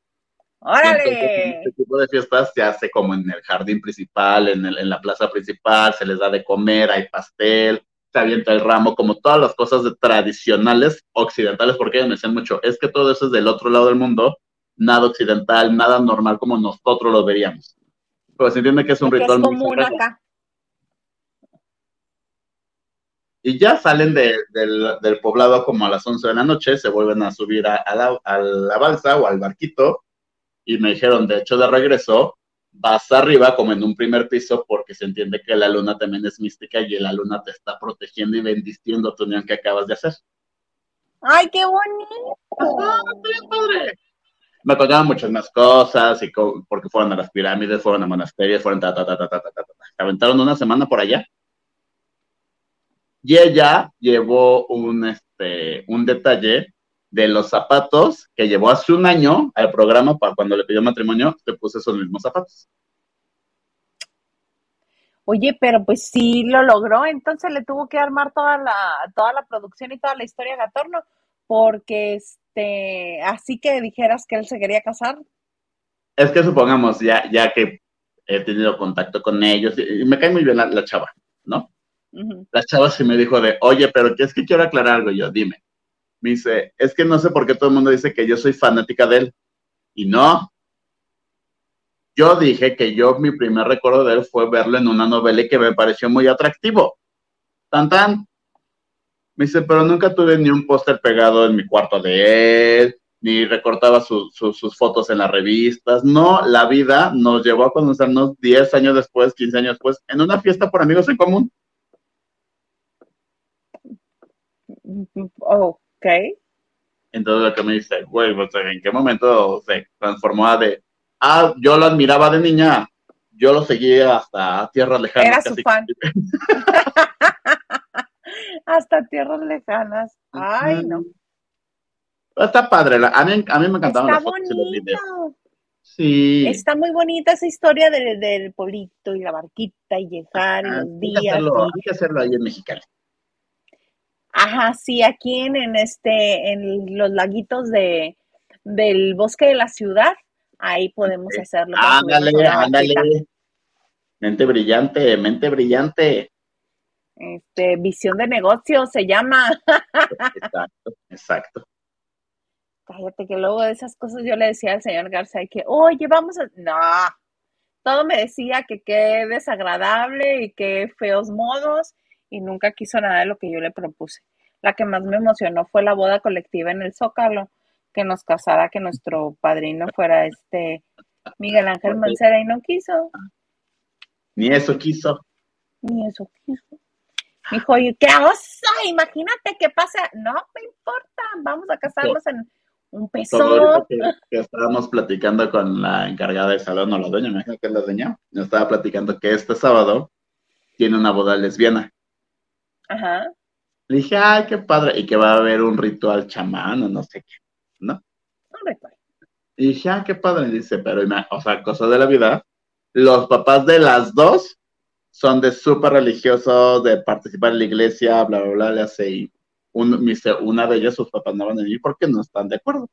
[0.60, 1.04] ¡Órale!
[1.04, 4.88] Este, este tipo de fiestas se hace como en el jardín principal, en, el, en
[4.88, 7.82] la plaza principal, se les da de comer, hay pastel,
[8.16, 12.32] se avienta el ramo, como todas las cosas de tradicionales occidentales, porque ellos me decían
[12.32, 14.38] mucho, es que todo eso es del otro lado del mundo,
[14.74, 17.76] nada occidental, nada normal como nosotros lo veríamos.
[18.38, 20.18] Pero se entiende que es un ritual es común acá.
[23.42, 24.38] Y ya salen del,
[25.02, 28.18] del, poblado como a las 11 de la noche, se vuelven a subir a, la,
[28.24, 30.04] a la balsa o al barquito,
[30.64, 32.38] y me dijeron, de hecho, de regreso,
[32.78, 36.40] vas arriba como en un primer piso porque se entiende que la luna también es
[36.40, 40.12] mística y la luna te está protegiendo y bendiciendo tu unión que acabas de hacer.
[41.22, 42.38] ¡Ay, qué bonito!
[42.80, 43.00] ¡Ah,
[43.50, 43.98] padre!
[44.64, 46.30] Me contaron muchas más cosas y
[46.68, 49.50] porque fueron a las pirámides, fueron a monasterios, fueron ta, ta, ta, ta, ta, ta,
[49.52, 49.64] ta.
[49.98, 51.26] Aventaron una semana por allá.
[53.22, 56.74] Y ella llevó un, este, un detalle
[57.16, 61.34] de los zapatos que llevó hace un año al programa para cuando le pidió matrimonio,
[61.46, 62.68] te puse esos mismos zapatos.
[65.24, 68.76] Oye, pero pues sí lo logró, entonces le tuvo que armar toda la,
[69.14, 71.00] toda la producción y toda la historia a Gatorno,
[71.46, 75.16] porque este, así que dijeras que él se quería casar.
[76.16, 77.80] Es que supongamos, ya, ya que
[78.26, 81.10] he tenido contacto con ellos, y me cae muy bien la, chava,
[81.44, 81.70] ¿no?
[82.52, 85.30] La chava sí me dijo de, oye, pero que es que quiero aclarar algo, yo,
[85.30, 85.62] dime
[86.26, 88.52] me dice, es que no sé por qué todo el mundo dice que yo soy
[88.52, 89.34] fanática de él.
[89.94, 90.52] Y no.
[92.16, 95.48] Yo dije que yo mi primer recuerdo de él fue verlo en una novela y
[95.48, 96.98] que me pareció muy atractivo.
[97.70, 98.26] Tan tan.
[99.36, 103.44] Me dice, pero nunca tuve ni un póster pegado en mi cuarto de él, ni
[103.44, 106.02] recortaba sus fotos en las revistas.
[106.02, 110.40] No, la vida nos llevó a conocernos 10 años después, 15 años después, en una
[110.40, 111.52] fiesta por amigos en común.
[115.40, 115.78] Oh,
[117.12, 120.82] entonces lo que me dice, güey, pues, ¿en qué momento se transformó de,
[121.20, 122.88] ah, yo lo admiraba de niña,
[123.30, 125.46] yo lo seguía hasta tierras lejanas.
[125.46, 125.86] Era su fan.
[128.66, 130.18] hasta tierras lejanas.
[130.32, 131.04] Ay, no.
[132.36, 135.34] Está padre, a mí, a mí me encantaban Está bonito.
[135.80, 136.46] Sí.
[136.48, 140.82] Está muy bonita esa historia del, del pueblito y la barquita y llegar y ah,
[140.82, 141.36] los días.
[141.36, 142.82] Hay que hacerlo ahí en Mexicali.
[144.38, 148.18] Ajá, sí, aquí en, este, en los laguitos de,
[148.64, 150.12] del bosque de la ciudad,
[150.58, 151.74] ahí podemos hacerlo.
[151.80, 153.24] Ándale, ándale.
[154.20, 156.30] Mente brillante, mente brillante.
[157.16, 159.58] Este, visión de negocio se llama.
[160.34, 161.64] Exacto, exacto.
[162.84, 166.38] Cállate que luego de esas cosas yo le decía al señor García que, oye, vamos
[166.38, 166.46] a.
[166.56, 166.76] No,
[167.82, 171.94] todo me decía que qué desagradable y qué feos modos
[172.30, 174.20] y nunca quiso nada de lo que yo le propuse.
[174.62, 177.50] La que más me emocionó fue la boda colectiva en el Zócalo,
[177.92, 180.82] que nos casara, que nuestro padrino fuera este
[181.38, 183.10] Miguel Ángel Mancera y no quiso.
[184.34, 185.24] Ni eso quiso.
[185.82, 186.78] Ni eso quiso.
[187.50, 189.98] Dijo, qué osa, imagínate qué pasa.
[190.14, 192.50] No me importa, vamos a casarnos en
[192.90, 193.86] un peso.
[193.88, 197.72] Que, estábamos platicando con la encargada del salón o la dueña, me imagino que es
[197.72, 200.10] la dueña, nos estaba platicando que este sábado
[200.76, 201.92] tiene una boda lesbiana.
[202.88, 203.32] Ajá.
[203.88, 207.02] Le dije, ay, qué padre, y que va a haber un ritual chamán o no
[207.02, 207.36] sé qué,
[207.80, 208.02] ¿no?
[208.50, 208.94] Un ritual.
[209.56, 212.44] Y dije, ah, qué padre, dice, pero, o sea, cosa de la vida,
[212.92, 214.58] los papás de las dos
[215.10, 219.32] son de súper religiosos, de participar en la iglesia, bla, bla, bla, le hace, y
[219.72, 222.56] un, dice, una de ellas, sus papás no van a ir porque no están de
[222.56, 222.88] acuerdo.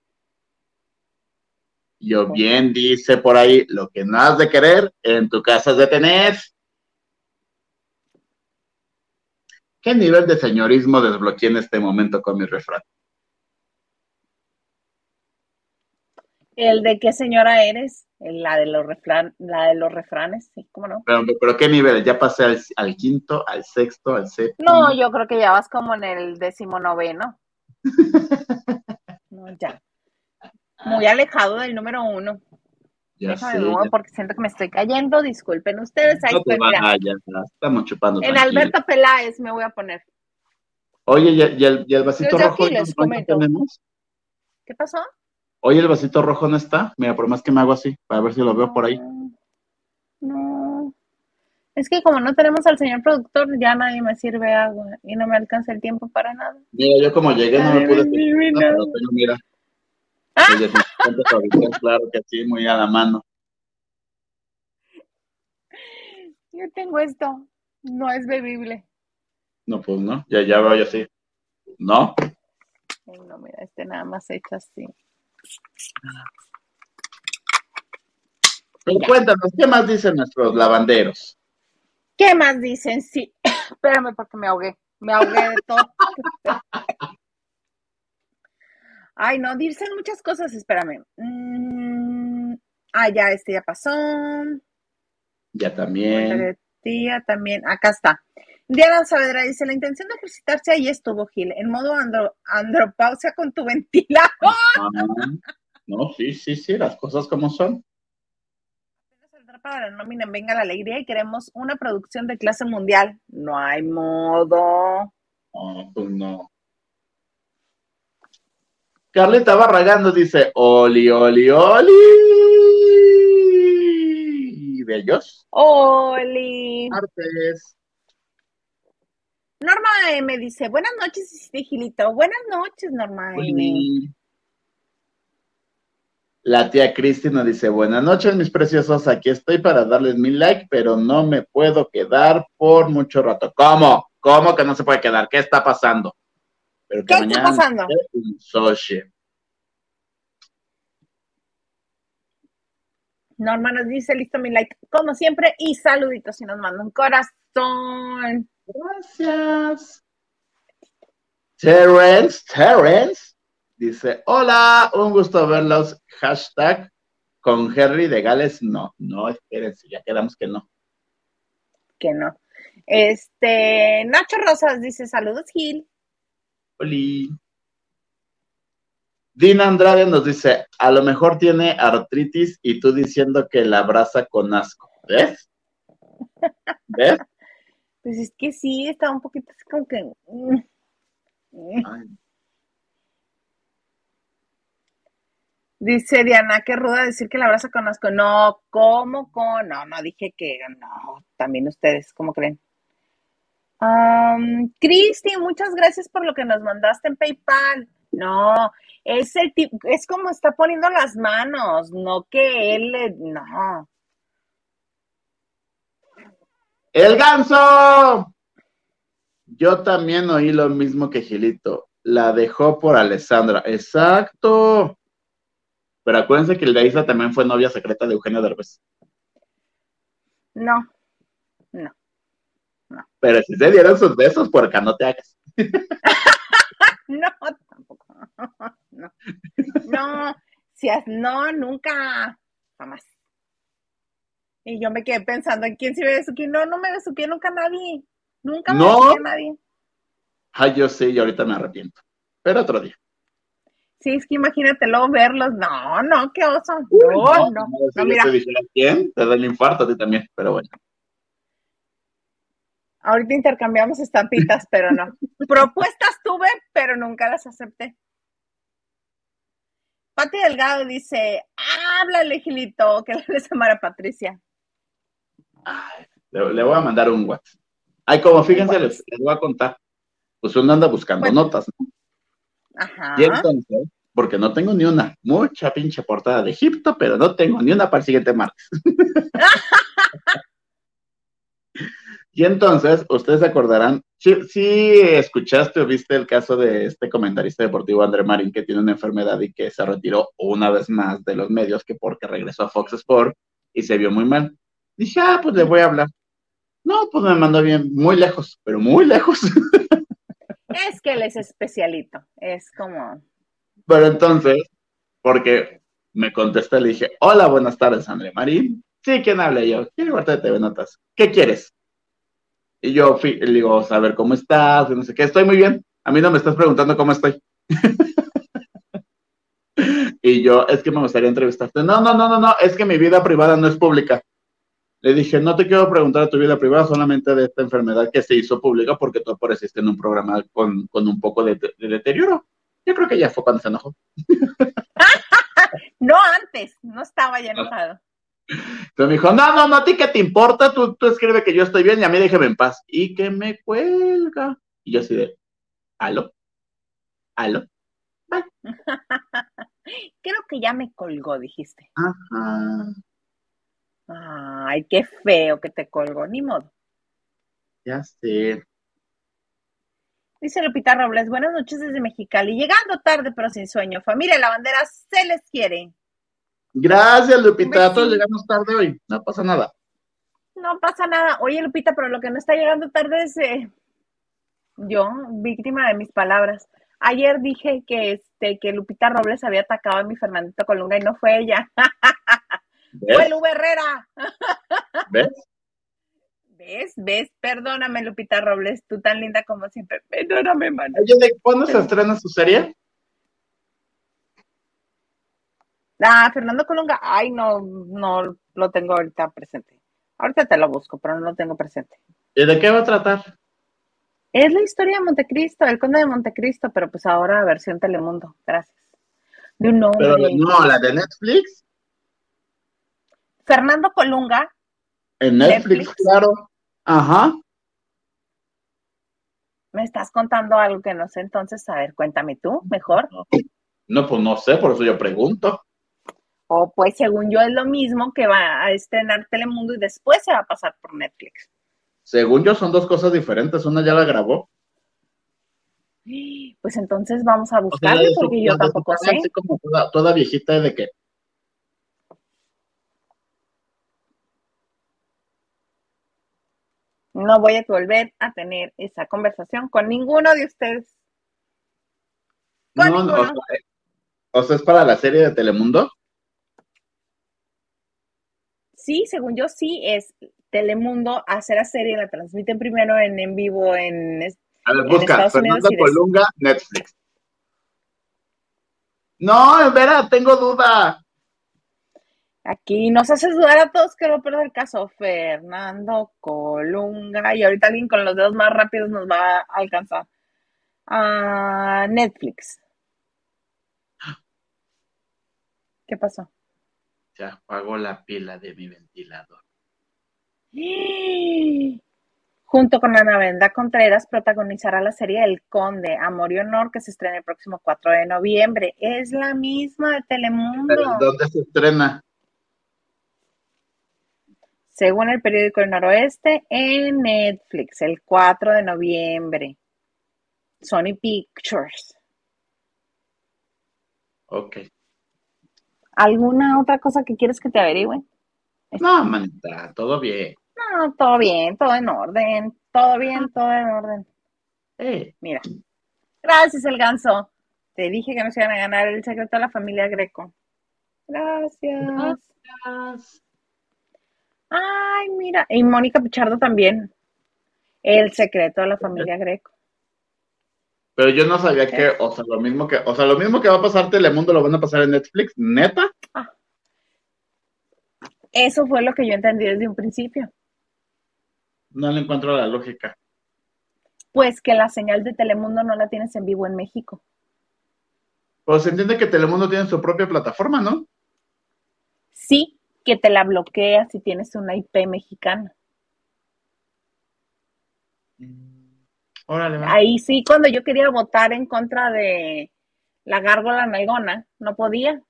[2.00, 5.78] Yo bien dice por ahí, lo que no has de querer, en tu casa es
[5.78, 6.38] de tener.
[9.84, 12.82] ¿Qué nivel de señorismo desbloqueé en este momento con mi refrán?
[16.56, 18.08] ¿El de qué señora eres?
[18.20, 21.04] La de los, refran, la de los refranes, sí, ¿cómo no?
[21.06, 22.02] Pero, ¿qué nivel?
[22.02, 22.46] ¿Ya pasé
[22.78, 24.72] al, quinto, al sexto, al séptimo?
[24.72, 27.38] No, yo creo que ya vas como en el decimonoveno.
[29.32, 29.82] no, ya.
[30.86, 32.40] Muy alejado del número uno.
[33.28, 35.22] Déjame porque siento que me estoy cayendo.
[35.22, 36.20] Disculpen ustedes.
[36.24, 36.36] Ahí
[37.46, 38.22] estamos chupando.
[38.24, 40.02] En Alberto Peláez me voy a poner.
[41.06, 43.82] Oye, ¿y, el, y el, vasito rojo no tenemos?
[44.66, 45.00] ¿Qué pasó?
[45.60, 46.94] Oye, el vasito rojo no está.
[46.98, 49.00] Mira, por más que me hago así, para ver si lo veo por ahí.
[50.22, 50.94] No.
[51.76, 55.28] Es que como no tenemos al señor productor, ya nadie me sirve agua y no
[55.28, 56.58] me alcanza el tiempo para nada.
[56.72, 58.06] Mira, yo como llegué no me pude.
[59.12, 59.38] mira.
[61.80, 63.26] Claro que sí, muy a la mano.
[66.52, 67.48] Yo tengo esto.
[67.84, 68.86] No es bebible.
[69.66, 71.08] No, pues no, ya, ya veo así.
[71.78, 72.16] ¿No?
[73.06, 74.86] no, mira, este nada más hecho así.
[78.86, 81.38] Pero cuéntanos, ¿qué más dicen nuestros lavanderos?
[82.18, 83.02] ¿Qué más dicen?
[83.02, 83.34] Sí,
[83.72, 84.78] espérame porque me ahogué.
[85.00, 85.94] Me ahogué de todo.
[89.16, 91.04] Ay, no, dicen muchas cosas, espérame.
[91.18, 92.56] Mm,
[92.94, 93.92] ah, ya, este ya pasó.
[95.54, 96.58] Ya también.
[96.82, 97.62] Tía, también.
[97.68, 98.24] Acá está.
[98.68, 101.94] Diana Saavedra dice, la intención de ejercitarse ahí estuvo, Gil, en modo
[102.46, 104.32] andropausia con tu ventilador.
[105.86, 107.84] No, sí, sí, sí, las cosas como son.
[109.62, 113.20] Para la nómina Venga la Alegría y queremos una producción de clase mundial.
[113.28, 115.14] No hay modo.
[115.54, 116.53] No, pues no.
[119.14, 121.92] Carlita Barragán nos dice, oli, oli, oli.
[124.84, 125.46] Bellos.
[125.52, 126.90] Oli.
[126.92, 127.76] Artes.
[129.60, 132.12] Norma M dice, buenas noches, Gilito.
[132.12, 134.12] Buenas noches, Norma M.
[136.42, 139.08] La tía Cristina dice, buenas noches, mis preciosos.
[139.08, 143.54] Aquí estoy para darles mi like, pero no me puedo quedar por mucho rato.
[143.56, 144.10] ¿Cómo?
[144.20, 145.30] ¿Cómo que no se puede quedar?
[145.30, 146.16] ¿Qué está pasando?
[147.08, 147.88] ¿Qué está pasando?
[153.38, 158.50] Norma nos dice, listo mi like, como siempre, y saluditos y nos manda un corazón.
[158.66, 160.04] Gracias.
[161.58, 163.34] Terence, Terence,
[163.76, 166.90] dice, hola, un gusto verlos, hashtag,
[167.40, 170.70] con Henry de Gales, no, no, espérense, ya quedamos que no.
[171.98, 172.38] Que no.
[172.86, 175.88] Este, Nacho Rosas dice, saludos Gil.
[176.84, 177.30] Oli.
[179.34, 184.26] Dina Andrade nos dice, a lo mejor tiene artritis y tú diciendo que la abraza
[184.26, 184.90] con asco.
[185.08, 185.50] ¿Ves?
[186.88, 187.18] ¿Ves?
[188.04, 190.04] Pues es que sí, está un poquito así como que...
[190.28, 192.18] Mm.
[195.80, 198.12] Dice Diana, qué ruda decir que la abraza con asco.
[198.12, 199.68] No, ¿cómo con?
[199.68, 201.26] No, no dije que no.
[201.36, 202.60] También ustedes, ¿cómo creen?
[203.84, 207.90] Um, Cristi, muchas gracias por lo que nos mandaste en PayPal.
[208.12, 208.72] No,
[209.04, 213.90] es el tipo, es como está poniendo las manos, no que él le, no.
[216.94, 218.34] ¡El ganso!
[219.46, 221.90] Yo también oí lo mismo que Gilito.
[222.04, 223.64] La dejó por Alessandra.
[223.66, 224.98] Exacto.
[226.04, 228.82] Pero acuérdense que el de Isla también fue novia secreta de Eugenio Derbez.
[230.54, 230.88] No,
[232.94, 233.08] no.
[233.20, 235.38] Pero si se dieron sus besos, por acá no te hagas.
[237.08, 237.28] no,
[237.70, 238.06] tampoco.
[238.92, 239.12] No,
[239.86, 240.36] no,
[240.74, 242.40] si es, no, nunca,
[242.78, 243.04] jamás.
[244.64, 247.50] Y yo me quedé pensando en quién se ve quién No, no me besuqué nunca
[247.50, 248.04] nadie.
[248.44, 249.12] Nunca me no.
[249.12, 249.56] a nadie.
[250.54, 252.02] Ay, yo sé, y ahorita me arrepiento.
[252.42, 252.96] Pero otro día.
[254.00, 255.54] Sí, es que imagínatelo verlos.
[255.54, 256.74] No, no, qué oso.
[256.92, 257.68] no, no.
[257.96, 258.24] no, mira.
[258.24, 260.70] Te quién, te da el infarto a ti también, pero bueno.
[263.04, 265.18] Ahorita intercambiamos estampitas, pero no.
[265.48, 267.98] Propuestas tuve, pero nunca las acepté.
[270.16, 271.44] Pati Delgado dice,
[272.02, 274.40] háblale, Gilito, que le a Mara Patricia.
[276.32, 277.60] le, voy a mandar un WhatsApp.
[278.06, 279.78] Ay, como fíjense, les, voy a contar.
[280.40, 281.88] Pues uno anda buscando notas, ¿no?
[282.76, 283.16] Ajá.
[283.18, 287.62] Y entonces, porque no tengo ni una, mucha pinche portada de Egipto, pero no tengo
[287.62, 288.70] ni una para el siguiente martes.
[292.36, 298.02] y entonces, ustedes se acordarán, si escuchaste o viste el caso de este comentarista deportivo
[298.02, 301.52] André Marín que tiene una enfermedad y que se retiró una vez más de los
[301.52, 303.38] medios que porque regresó a Fox Sport
[303.72, 304.58] y se vio muy mal.
[304.98, 306.08] Dije, ah, pues le voy a hablar.
[306.84, 309.40] No, pues me mandó bien, muy lejos, pero muy lejos.
[310.70, 313.22] Es que él es especialito, es como...
[313.86, 314.58] Pero entonces,
[315.22, 315.82] porque
[316.14, 318.84] me contesté, le dije, hola, buenas tardes, André Marín.
[319.04, 319.64] Sí, ¿quién habla?
[319.64, 321.00] yo, quiero de TV Notas.
[321.16, 321.72] ¿Qué quieres?
[322.86, 324.90] Y yo le digo, a ver, ¿cómo estás?
[324.90, 325.86] no sé qué, estoy muy bien.
[326.04, 327.42] A mí no me estás preguntando cómo estoy.
[330.22, 331.82] y yo, es que me gustaría entrevistarte.
[331.82, 334.22] No, no, no, no, no, es que mi vida privada no es pública.
[335.00, 338.22] Le dije, no te quiero preguntar de tu vida privada, solamente de esta enfermedad que
[338.22, 342.46] se hizo pública porque tú apareciste en un programa con, un poco de, deterioro.
[342.86, 343.96] Yo creo que ya fue cuando se enojó.
[346.02, 347.98] no antes, no estaba ya enojado.
[348.48, 351.54] Entonces me dijo, no, no, no, a ti qué te importa, tú, tú escribe que
[351.54, 352.84] yo estoy bien y a mí déjeme en paz.
[352.88, 354.60] Y que me cuelga.
[354.84, 355.38] Y yo así de,
[355.98, 356.34] ¿aló?
[357.36, 357.66] ¿Aló?
[360.22, 361.90] Creo que ya me colgó, dijiste.
[361.96, 362.94] Ajá.
[364.08, 366.72] Ay, qué feo que te colgó, ni modo.
[367.86, 368.64] Ya sé.
[370.42, 372.54] Dice Lupita Robles, buenas noches desde Mexicali.
[372.54, 374.02] Llegando tarde pero sin sueño.
[374.02, 375.94] Familia La Bandera se les quiere.
[376.74, 377.94] Gracias, Lupita.
[377.94, 379.02] Todos llegamos tarde hoy.
[379.08, 379.72] No pasa nada.
[380.56, 381.38] No pasa nada.
[381.42, 383.70] Oye, Lupita, pero lo que no está llegando tarde es eh,
[384.78, 386.68] yo, víctima de mis palabras.
[387.00, 391.16] Ayer dije que este que Lupita Robles había atacado a mi Fernandito Colunga y no
[391.16, 391.70] fue ella.
[393.00, 394.08] Fue Lu Herrera.
[395.10, 395.30] ¿Ves?
[396.50, 396.94] ¿Ves?
[396.96, 397.32] ¿Ves?
[397.40, 400.02] Perdóname, Lupita Robles, tú tan linda como siempre.
[400.10, 400.94] Perdóname, mano.
[401.02, 402.76] Oye, ¿de cuándo se estrena su serie?
[406.04, 407.00] Ah, Fernando Colunga.
[407.02, 409.80] Ay, no, no lo tengo ahorita presente.
[410.18, 412.00] Ahorita te lo busco, pero no lo tengo presente.
[412.36, 413.40] ¿Y de qué va a tratar?
[414.32, 418.36] Es la historia de Montecristo, el conde de Montecristo, pero pues ahora versión Telemundo.
[418.46, 418.76] Gracias.
[419.60, 420.14] De un hombre.
[420.16, 421.64] Pero no, la de Netflix.
[423.46, 424.52] Fernando Colunga.
[425.20, 426.50] En Netflix, claro.
[426.86, 427.34] Ajá.
[429.72, 433.10] Me estás contando algo que no sé, entonces, a ver, cuéntame tú, mejor.
[433.88, 435.64] No, pues no sé, por eso yo pregunto.
[436.56, 440.32] O pues según yo es lo mismo que va a estrenar Telemundo y después se
[440.32, 441.50] va a pasar por Netflix.
[442.04, 444.52] Según yo son dos cosas diferentes, una ya la grabó.
[446.62, 449.18] Pues entonces vamos a buscarla porque yo tampoco sé.
[449.18, 450.90] Así como toda, toda viejita de que
[457.16, 460.96] No voy a volver a tener esa conversación con ninguno de ustedes.
[462.76, 463.34] no, no,
[464.36, 465.92] o sea, ¿es para la serie de Telemundo?
[468.84, 470.14] Sí, según yo sí, es
[470.50, 474.22] Telemundo hacer la serie, la transmiten primero en, en vivo en,
[474.66, 476.94] a ver, busca, Fernando Colunga, Netflix.
[479.20, 481.02] No, en verdad, tengo duda.
[482.44, 484.90] Aquí nos haces dudar a todos que lo peor el caso.
[484.98, 487.34] Fernando Colunga.
[487.38, 490.06] Y ahorita alguien con los dedos más rápidos nos va a alcanzar.
[490.88, 492.60] Ah, Netflix.
[495.88, 496.30] ¿Qué pasó?
[497.14, 499.40] Se apagó la pila de mi ventilador.
[502.46, 506.92] Junto con Ana Venda Contreras protagonizará la serie El Conde, Amor y Honor, que se
[506.92, 508.76] estrena el próximo 4 de noviembre.
[508.78, 510.76] Es la misma de Telemundo.
[511.00, 512.04] ¿Dónde se estrena?
[514.74, 519.58] según el periódico El Noroeste, en Netflix el 4 de noviembre.
[520.62, 521.96] Sony Pictures.
[524.28, 524.58] Ok.
[525.96, 528.02] ¿Alguna otra cosa que quieres que te averigüe?
[528.80, 530.36] No, manita, todo bien.
[530.56, 532.58] No, todo bien, todo en orden.
[532.72, 534.08] Todo bien, todo en orden.
[534.80, 535.16] Eh.
[535.22, 535.42] Mira.
[536.22, 537.30] Gracias, el ganso.
[537.76, 540.34] Te dije que no se iban a ganar el secreto de la familia Greco.
[541.08, 541.88] Gracias.
[541.88, 543.24] Gracias.
[544.50, 546.94] Ay, mira, y Mónica Pichardo también.
[547.82, 549.52] El secreto de la familia Greco.
[550.96, 553.50] Pero yo no sabía que, o sea, lo mismo que, o sea, lo mismo que
[553.50, 555.92] va a pasar Telemundo lo van a pasar en Netflix, neta.
[556.14, 556.32] Ah.
[558.32, 560.32] Eso fue lo que yo entendí desde un principio.
[561.72, 562.96] No le encuentro la lógica.
[564.12, 567.02] Pues que la señal de Telemundo no la tienes en vivo en México.
[568.46, 570.86] Pues se entiende que Telemundo tiene su propia plataforma, ¿no?
[572.12, 575.56] Sí, que te la bloquea si tienes una IP mexicana.
[579.34, 582.52] Órale, Ahí sí, cuando yo quería votar en contra de
[583.04, 585.02] la gárgola nalgona, no podía.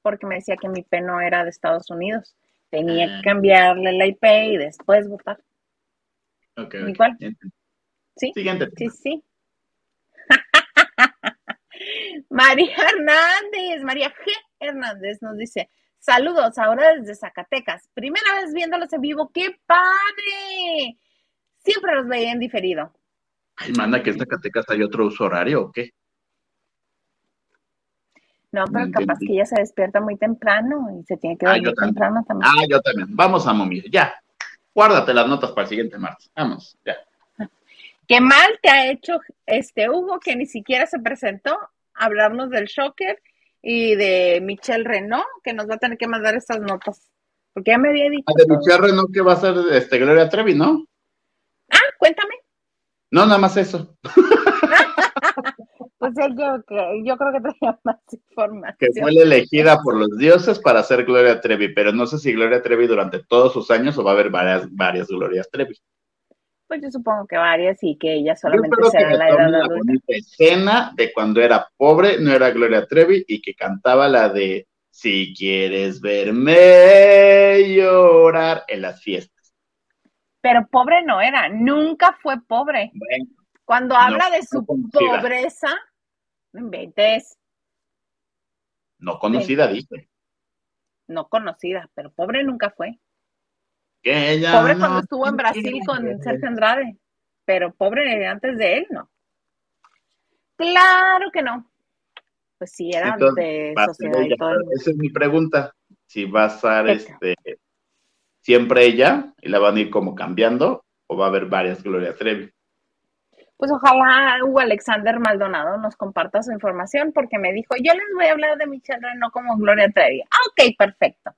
[0.00, 2.34] Porque me decía que mi IP no era de Estados Unidos.
[2.70, 3.20] Tenía que ah.
[3.22, 5.42] cambiarle la IP y después votar.
[6.56, 6.74] Ok.
[6.88, 7.18] Igual.
[8.16, 8.32] ¿Sí?
[8.32, 8.70] Siguiente.
[8.78, 9.22] Sí, sí.
[12.30, 14.32] María Hernández, María G.
[14.58, 17.90] Hernández nos dice, saludos ahora desde Zacatecas.
[17.92, 20.98] Primera vez viéndolos en vivo, ¡qué padre!
[21.70, 22.92] Siempre los veía en diferido.
[23.56, 25.90] Ay, manda que en Zacatecas hay otro uso horario o qué?
[28.52, 31.74] No, pero capaz que ella se despierta muy temprano y se tiene que ah, dormir
[31.74, 32.50] temprano también.
[32.52, 33.08] Ah, yo también.
[33.10, 34.12] Vamos a momir, ya.
[34.74, 36.30] Guárdate las notas para el siguiente martes.
[36.34, 36.96] Vamos, ya.
[38.08, 41.54] Qué mal te ha hecho este Hugo que ni siquiera se presentó
[41.94, 43.22] a hablarnos del Shocker
[43.62, 47.08] y de Michelle Renault, que nos va a tener que mandar estas notas.
[47.52, 48.24] Porque ya me había dicho.
[48.26, 50.86] Ah, de Michelle Renault que va a ser este, Gloria Trevi, ¿no?
[51.70, 52.34] Ah, cuéntame.
[53.10, 53.96] No, nada más eso.
[55.98, 56.28] pues yo,
[57.04, 58.76] yo creo que tenía más información.
[58.78, 62.32] Que fue la elegida por los dioses para ser Gloria Trevi, pero no sé si
[62.32, 65.74] Gloria Trevi durante todos sus años o va a haber varias, varias Glorias Trevi.
[66.68, 69.74] Pues yo supongo que varias y que ella solamente será la edad adulta.
[69.74, 74.68] bonita escena de cuando era pobre, no era Gloria Trevi y que cantaba la de
[74.88, 79.39] Si quieres verme llorar en las fiestas.
[80.40, 82.90] Pero pobre no era, nunca fue pobre.
[82.94, 83.26] Bueno,
[83.64, 85.20] Cuando No, habla de su conocida.
[85.20, 85.68] pobreza,
[86.52, 87.38] no inventes,
[88.98, 90.08] no conocida, dice.
[91.06, 92.98] no conocida, pero pobre nunca fue.
[94.02, 96.96] Que ella Pobre no cuando estuvo en Brasil con Sergio Andrade,
[97.44, 99.10] pero pobre antes de él, no.
[100.56, 101.70] Claro que no.
[102.58, 104.56] Pues sí, era Entonces, de sociedad y todo.
[104.72, 105.74] Esa es mi pregunta.
[106.06, 106.92] Si va a ser ¿Qué?
[106.92, 107.34] este,
[108.40, 112.14] siempre ella y la van a ir como cambiando o va a haber varias Gloria
[112.14, 112.50] Trevi.
[113.56, 118.26] Pues ojalá Hugo Alexander Maldonado nos comparta su información porque me dijo, yo les voy
[118.26, 120.22] a hablar de Michelle Renault como Gloria Trevi.
[120.22, 121.32] Ah, ok, perfecto.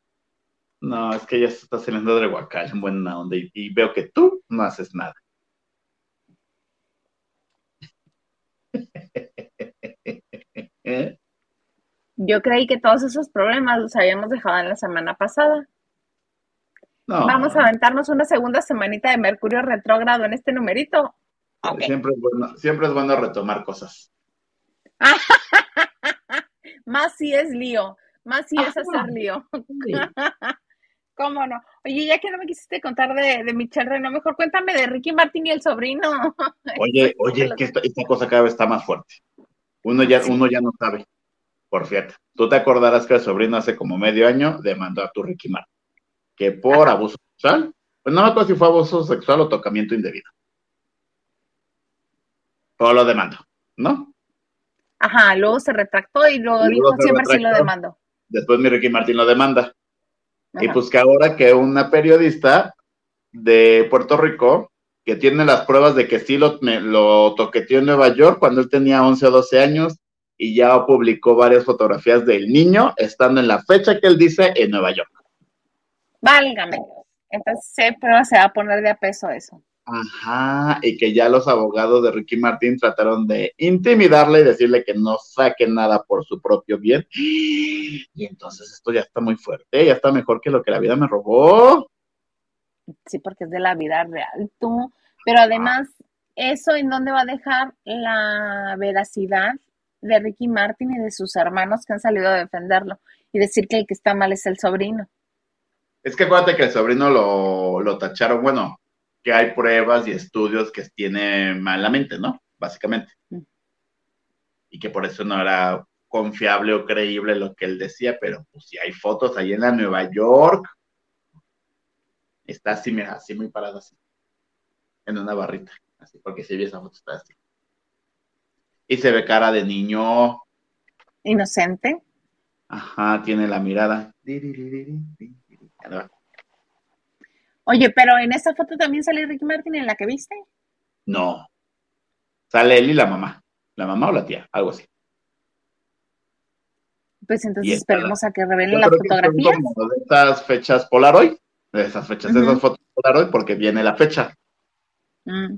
[0.81, 3.93] No, es que ella se está saliendo de Huacal en buena onda y, y veo
[3.93, 5.15] que tú no haces nada.
[12.17, 15.67] Yo creí que todos esos problemas los habíamos dejado en la semana pasada.
[17.07, 21.15] No, Vamos a aventarnos una segunda semanita de Mercurio retrógrado en este numerito.
[21.79, 24.13] Siempre, es bueno, siempre es bueno retomar cosas.
[26.87, 29.47] Más si es lío, más si es hacer lío.
[31.15, 31.61] ¿Cómo no?
[31.85, 35.13] Oye, ya que no me quisiste contar de, de Michelle Renault, mejor cuéntame de Ricky
[35.13, 36.03] Martin y el sobrino.
[36.81, 39.15] Oye, oye, que esta, esta cosa cada vez está más fuerte.
[39.85, 40.31] Uno ya, Sí.
[40.31, 41.05] uno ya no sabe.
[41.69, 45.23] Por cierto, tú te acordarás que el sobrino hace como medio año demandó a tu
[45.23, 45.72] Ricky Martin,
[46.43, 47.73] que por abuso sexual,
[48.03, 50.29] pues no me acuerdo si fue abuso sexual o tocamiento indebido.
[52.77, 53.37] Pero lo demandó,
[53.77, 54.13] ¿no?
[54.99, 57.99] Ajá, luego se retractó y Luego dijo, siempre sí lo demandó.
[58.29, 59.73] Después mi Ricky Martin lo demanda.
[60.61, 62.75] Y pues que ahora que una periodista
[63.31, 64.73] de Puerto Rico,
[65.05, 68.61] que tiene las pruebas de que sí lo, me- lo toqueteó en Nueva York cuando
[68.61, 69.97] él tenía 11 o 12 años
[70.37, 74.73] y ya publicó varias fotografías del niño estando en la fecha que él dice en
[74.73, 75.11] Nueva York.
[76.23, 76.79] Válgame.
[77.29, 79.63] Entonces, pero se va a poner de a peso eso.
[79.85, 84.95] Ajá, y que ya los abogados de Ricky Martin trataron de intimidarle y decirle que
[84.95, 87.07] no saque nada por su propio bien.
[88.15, 90.97] Y entonces esto ya está muy fuerte, ya está mejor que lo que la vida
[90.97, 91.89] me robó.
[93.07, 94.93] Sí, porque es de la vida real, tú.
[95.25, 95.89] Pero además,
[96.37, 99.53] ¿eso en dónde va a dejar la veracidad
[100.01, 103.01] de Ricky Martin y de sus hermanos que han salido a defenderlo?
[103.33, 105.09] Y decir que el que está mal es el sobrino.
[106.03, 108.81] Es que acuérdate que el sobrino lo, lo tacharon, bueno,
[109.23, 112.43] que hay pruebas y estudios que tiene malamente, ¿no?
[112.59, 113.13] Básicamente.
[113.31, 113.43] Mm.
[114.71, 118.67] Y que por eso no era confiable o creíble lo que él decía, pero pues
[118.67, 120.69] si hay fotos ahí en la Nueva York,
[122.45, 123.97] está así, mira, así muy parado así,
[125.07, 127.33] en una barrita, así, porque si vi esa foto está así.
[128.87, 130.39] Y se ve cara de niño,
[131.25, 132.03] Inocente.
[132.69, 134.15] ajá, tiene la mirada.
[137.65, 140.35] Oye, pero en esa foto también sale Ricky Martin en la que viste.
[141.07, 141.49] No.
[142.49, 143.43] Sale él y la mamá.
[143.77, 144.85] La mamá o la tía, algo así.
[147.27, 149.57] Pues entonces esperemos a que revelen fotografías.
[149.63, 151.35] como de estas fechas Polaroid,
[151.73, 152.51] de esas fechas, de Ujú.
[152.51, 154.35] esas fotos Polaroid, porque viene la fecha.
[155.25, 155.57] Mm.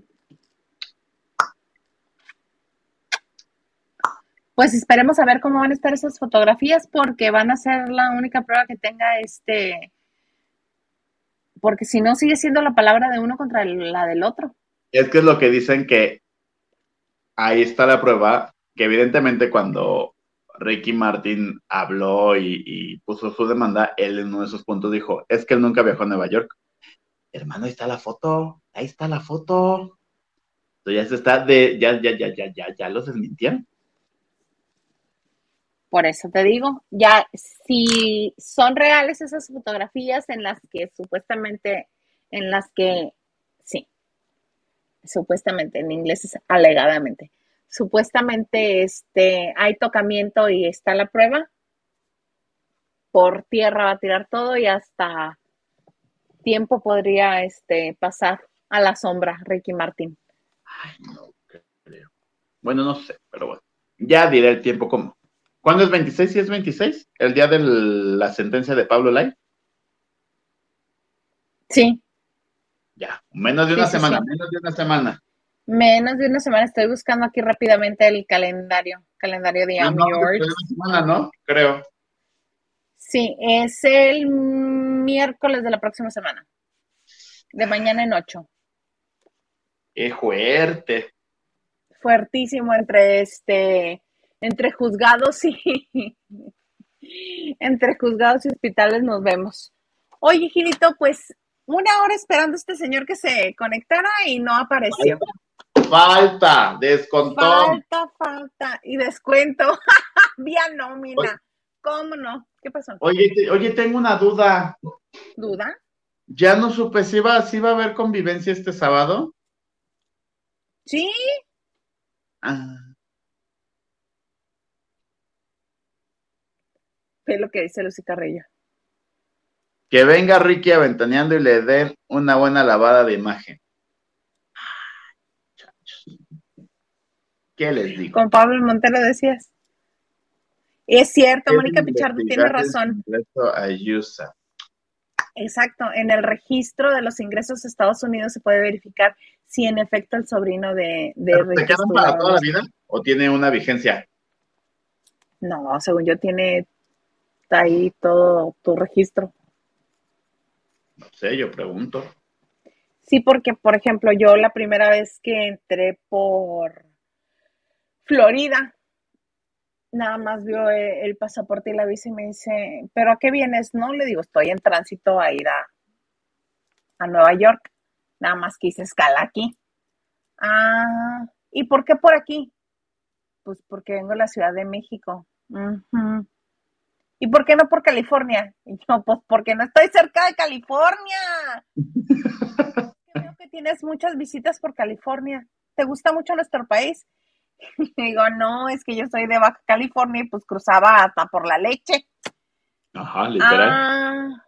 [4.54, 8.10] Pues esperemos a ver cómo van a estar esas fotografías porque van a ser la
[8.12, 9.92] única prueba que tenga este,
[11.64, 14.54] porque si no sigue siendo la palabra de uno contra la del otro.
[14.92, 16.20] Es que es lo que dicen que
[17.36, 20.14] ahí está la prueba, que evidentemente cuando
[20.58, 25.46] Ricky Martin habló y, puso su demanda, él en uno de esos puntos dijo, es
[25.46, 26.54] que él nunca viajó a Nueva York.
[27.32, 29.98] Hermano, ahí está la foto, ahí está la foto.
[30.80, 33.66] Entonces ya se está de, ya, ya, ya, ya, ya, ya los desmintieron.
[35.94, 41.88] Por eso te digo, ya si son reales esas fotografías en las que supuestamente,
[42.32, 43.12] en las que,
[43.62, 43.86] sí,
[45.04, 47.30] supuestamente, en inglés es alegadamente,
[47.68, 51.48] supuestamente este, hay tocamiento y está la prueba,
[53.12, 55.38] por tierra va a tirar todo y hasta
[56.42, 60.18] tiempo podría este, pasar a la sombra Ricky Martin.
[60.64, 61.32] Ay, no
[61.84, 62.08] creo.
[62.60, 63.62] Bueno, no sé, pero bueno.
[63.96, 65.16] Ya diré el tiempo como.
[65.64, 66.30] ¿Cuándo es 26?
[66.32, 67.08] ¿Sí es 26?
[67.18, 69.34] ¿El día de la sentencia de Pablo Lai?
[71.68, 72.02] Sí,
[72.96, 74.24] Ya, menos de una Sí, sí, semana, sí.
[74.26, 75.20] menos de una semana.
[75.66, 80.18] menos de una semana estoy buscando aquí rápidamente el calendario, calendario de No, Ami no,
[80.18, 81.30] una semana, ¿no?
[81.44, 81.82] Creo.
[82.96, 86.44] Sí, es el miércoles de la próxima semana.
[87.52, 88.50] De mañana en ocho.
[89.92, 91.14] Qué fuerte.
[92.00, 94.03] Fuertísimo entre este,
[94.40, 95.88] entre juzgados y
[97.60, 99.72] entre juzgados y hospitales nos vemos.
[100.20, 101.34] Oye, Gilito, pues
[101.66, 105.18] una hora esperando a este señor que se conectara y no apareció.
[105.88, 107.40] Falta, descontó.
[107.40, 108.80] Falta, falta.
[108.82, 109.64] Y descuento.
[110.38, 111.42] Vía nómina.
[111.80, 112.48] ¿Cómo no?
[112.62, 112.92] ¿Qué pasó?
[113.00, 114.78] Oye, oye, tengo una duda.
[115.36, 115.76] ¿Duda?
[116.26, 119.34] Ya no supe si va, si va a haber convivencia este sábado.
[120.86, 121.10] Sí.
[122.42, 122.93] Ah.
[127.26, 128.42] Es lo que dice Lucy Carrillo?
[129.88, 133.60] Que venga Ricky aventaneando y le den una buena lavada de imagen.
[137.56, 138.12] ¿Qué les digo?
[138.12, 139.50] Con Pablo Montero decías.
[140.86, 143.02] Es cierto, Mónica Pichardo tiene razón.
[143.54, 144.34] Ayusa.
[145.36, 149.16] Exacto, en el registro de los ingresos de Estados Unidos se puede verificar
[149.46, 153.28] si en efecto el sobrino de, de ¿Te quedan para toda la vida o tiene
[153.28, 154.06] una vigencia?
[155.40, 156.66] No, según yo tiene
[157.50, 159.32] ahí todo tu registro.
[160.96, 162.04] No sé, yo pregunto.
[163.02, 166.86] Sí, porque por ejemplo, yo la primera vez que entré por
[168.04, 168.74] Florida,
[169.92, 173.30] nada más vio eh, el, pasaporte y la visa y me dice, ¿pero a qué
[173.30, 173.74] vienes?
[173.74, 175.66] No, le digo, estoy en tránsito a ir a,
[177.06, 177.70] Nueva York.
[178.18, 179.54] Nada más que hice escala aquí.
[180.40, 182.50] Ah, ¿y por qué por aquí?
[183.42, 185.26] Pues porque vengo a la Ciudad de México.
[187.18, 188.54] ¿Y por qué no por California?
[188.64, 191.64] Y yo, pues porque no estoy cerca de California.
[193.12, 195.46] Creo que tienes muchas visitas por California.
[195.76, 197.06] ¿Te gusta mucho nuestro país?
[197.96, 201.58] digo, no, es que yo soy de Baja California y pues cruzaba hasta por la
[201.58, 202.06] leche.
[202.94, 203.68] Ajá, literal.
[203.70, 204.44] Ah,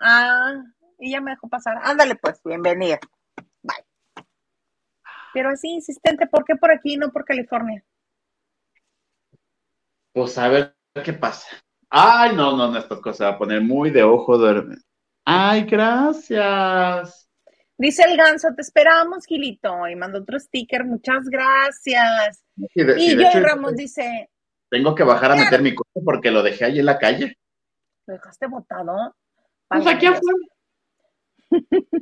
[0.00, 0.62] ah,
[0.98, 1.78] y ya me dejó pasar.
[1.82, 2.98] Ándale pues, bienvenida.
[3.62, 4.24] Bye.
[5.32, 7.84] Pero así insistente, ¿por qué por aquí y no por California?
[10.12, 11.48] Pues a ver qué pasa.
[11.96, 14.78] Ay, no, no, no, esta cosa va a poner muy de ojo duerme.
[15.24, 17.30] Ay, gracias.
[17.78, 19.86] Dice el ganso, te esperamos, Gilito.
[19.86, 22.42] Y mandó otro sticker, muchas gracias.
[22.56, 24.28] y yo Ramos dice.
[24.68, 27.38] Tengo que bajar a meter mi coche porque lo dejé ahí en la calle.
[28.08, 29.14] ¿Lo dejaste botado?
[29.68, 30.38] Pues aquí afuera.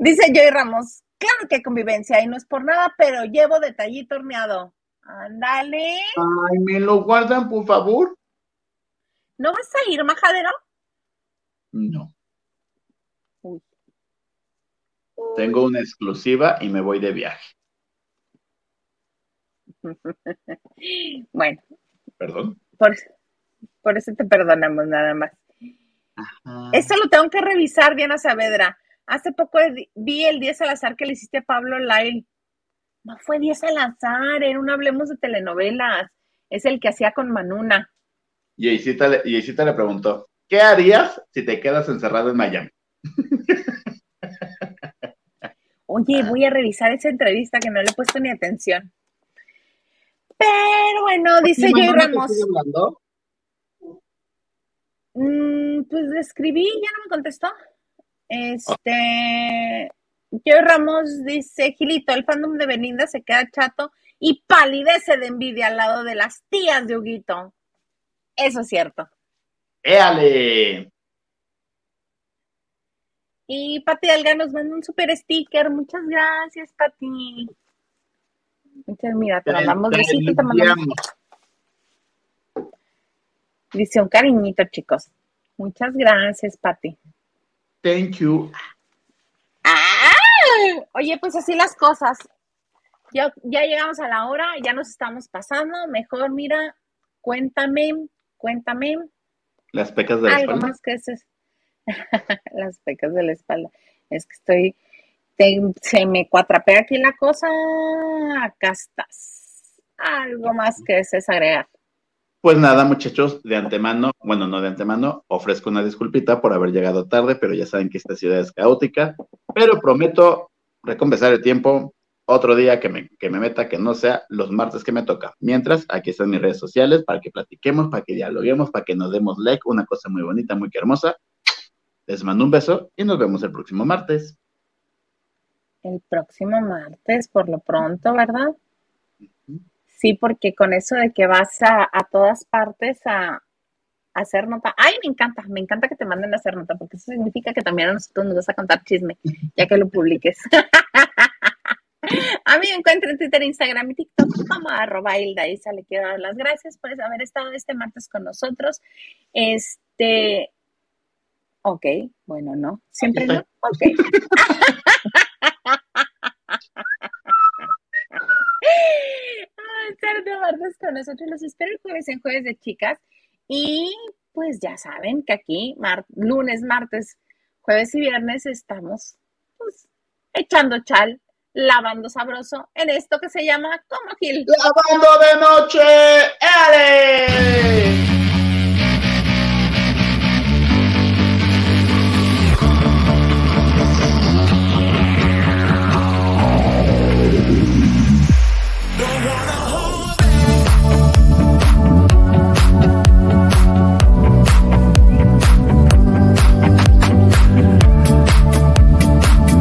[0.00, 4.16] dice Joy Ramos, claro que hay convivencia y no es por nada, pero llevo detallito
[4.16, 4.74] horneado.
[5.02, 6.00] Ándale.
[6.16, 8.16] Ay, me lo guardan, por favor.
[9.38, 10.50] ¿No vas a ir, majadero?
[11.72, 12.14] No.
[15.36, 17.54] Tengo una exclusiva y me voy de viaje.
[21.32, 21.60] bueno.
[22.18, 22.60] Perdón.
[22.78, 25.30] Por, eso te perdonamos nada más.
[26.72, 28.78] Eso lo tengo que revisar, Diana Saavedra.
[29.06, 29.58] Hace poco
[29.94, 32.24] vi el 10 al azar que le hiciste a Pablo Lyle.
[33.04, 36.10] No fue 10 al azar, era un Hablemos de telenovelas.
[36.50, 37.91] Es el que hacía con Manuna.
[38.62, 42.70] Y Isita le, y le preguntó, ¿qué harías si te quedas encerrado en Miami?
[45.86, 48.92] Oye, voy a revisar esa entrevista que no le he puesto ni atención.
[50.38, 52.30] Pero bueno, dice Joy Ramos.
[55.14, 57.48] Mm, pues le escribí, ya no me contestó.
[58.28, 59.90] Este.
[60.30, 63.90] Joy Ramos dice: Gilito, el fandom de Belinda se queda chato
[64.20, 67.52] y palidece de envidia al lado de las tías de Huguito.
[68.36, 69.08] Eso es cierto.
[69.82, 70.90] ¡Éale!
[73.46, 75.68] Y Pati Alga nos manda un super sticker.
[75.70, 77.48] Muchas gracias, Pati.
[78.86, 80.96] Muchas, mira, te mandamos besitos, te mandamos.
[83.72, 85.10] Dice un cariñito, chicos.
[85.56, 86.96] Muchas gracias, Pati.
[87.82, 88.50] Thank you.
[89.64, 90.12] ¡Ah!
[90.94, 92.18] Oye, pues así las cosas.
[93.12, 95.76] Ya, ya llegamos a la hora, ya nos estamos pasando.
[95.88, 96.74] Mejor, mira,
[97.20, 98.08] cuéntame,
[98.42, 98.96] cuéntame.
[99.72, 101.12] Las pecas de la Algo más que eso.
[102.52, 103.70] las pecas de la espalda.
[104.10, 104.76] Es que estoy,
[105.80, 107.46] se me cuatrapea aquí la cosa.
[108.42, 109.80] Acá estás.
[109.96, 111.68] Algo más que es agregar.
[112.42, 117.06] Pues nada, muchachos, de antemano, bueno, no de antemano, ofrezco una disculpita por haber llegado
[117.06, 119.14] tarde, pero ya saben que esta ciudad es caótica,
[119.54, 120.50] pero prometo
[120.82, 124.84] recompensar el tiempo otro día que me, que me meta, que no sea los martes
[124.84, 125.34] que me toca.
[125.40, 129.12] Mientras, aquí están mis redes sociales para que platiquemos, para que dialoguemos, para que nos
[129.12, 131.16] demos like, una cosa muy bonita, muy hermosa.
[132.06, 134.36] Les mando un beso y nos vemos el próximo martes.
[135.82, 138.54] El próximo martes, por lo pronto, ¿verdad?
[139.86, 143.42] Sí, porque con eso de que vas a, todas partes a,
[144.14, 144.74] hacer nota.
[144.76, 147.62] Ay, me encanta, me encanta que te manden a hacer nota, porque eso significa que
[147.62, 149.16] también a nosotros nos vas a contar chisme,
[149.56, 150.38] ya que lo publiques.
[152.44, 155.72] a mí me encuentro en Twitter, Instagram y TikTok como arroba Hilda Isa.
[155.72, 158.80] Le quiero dar las gracias por haber estado este martes con nosotros.
[159.32, 160.50] Este,
[161.64, 161.86] Ok,
[162.26, 162.82] bueno, no.
[162.90, 163.38] Siempre no.
[163.60, 163.78] Ok.
[170.24, 171.30] de martes con nosotros.
[171.30, 172.98] Los espero el jueves en Jueves de Chicas.
[173.48, 173.94] Y
[174.32, 175.76] pues ya saben que aquí,
[176.16, 177.16] lunes, martes,
[177.60, 179.16] jueves y viernes, estamos
[179.56, 179.88] pues,
[180.32, 181.20] echando chal,
[181.54, 184.46] lavando sabroso en esto que se llama como Gil.
[184.46, 185.80] Lavando de noche,
[186.40, 187.26] ¡Ale!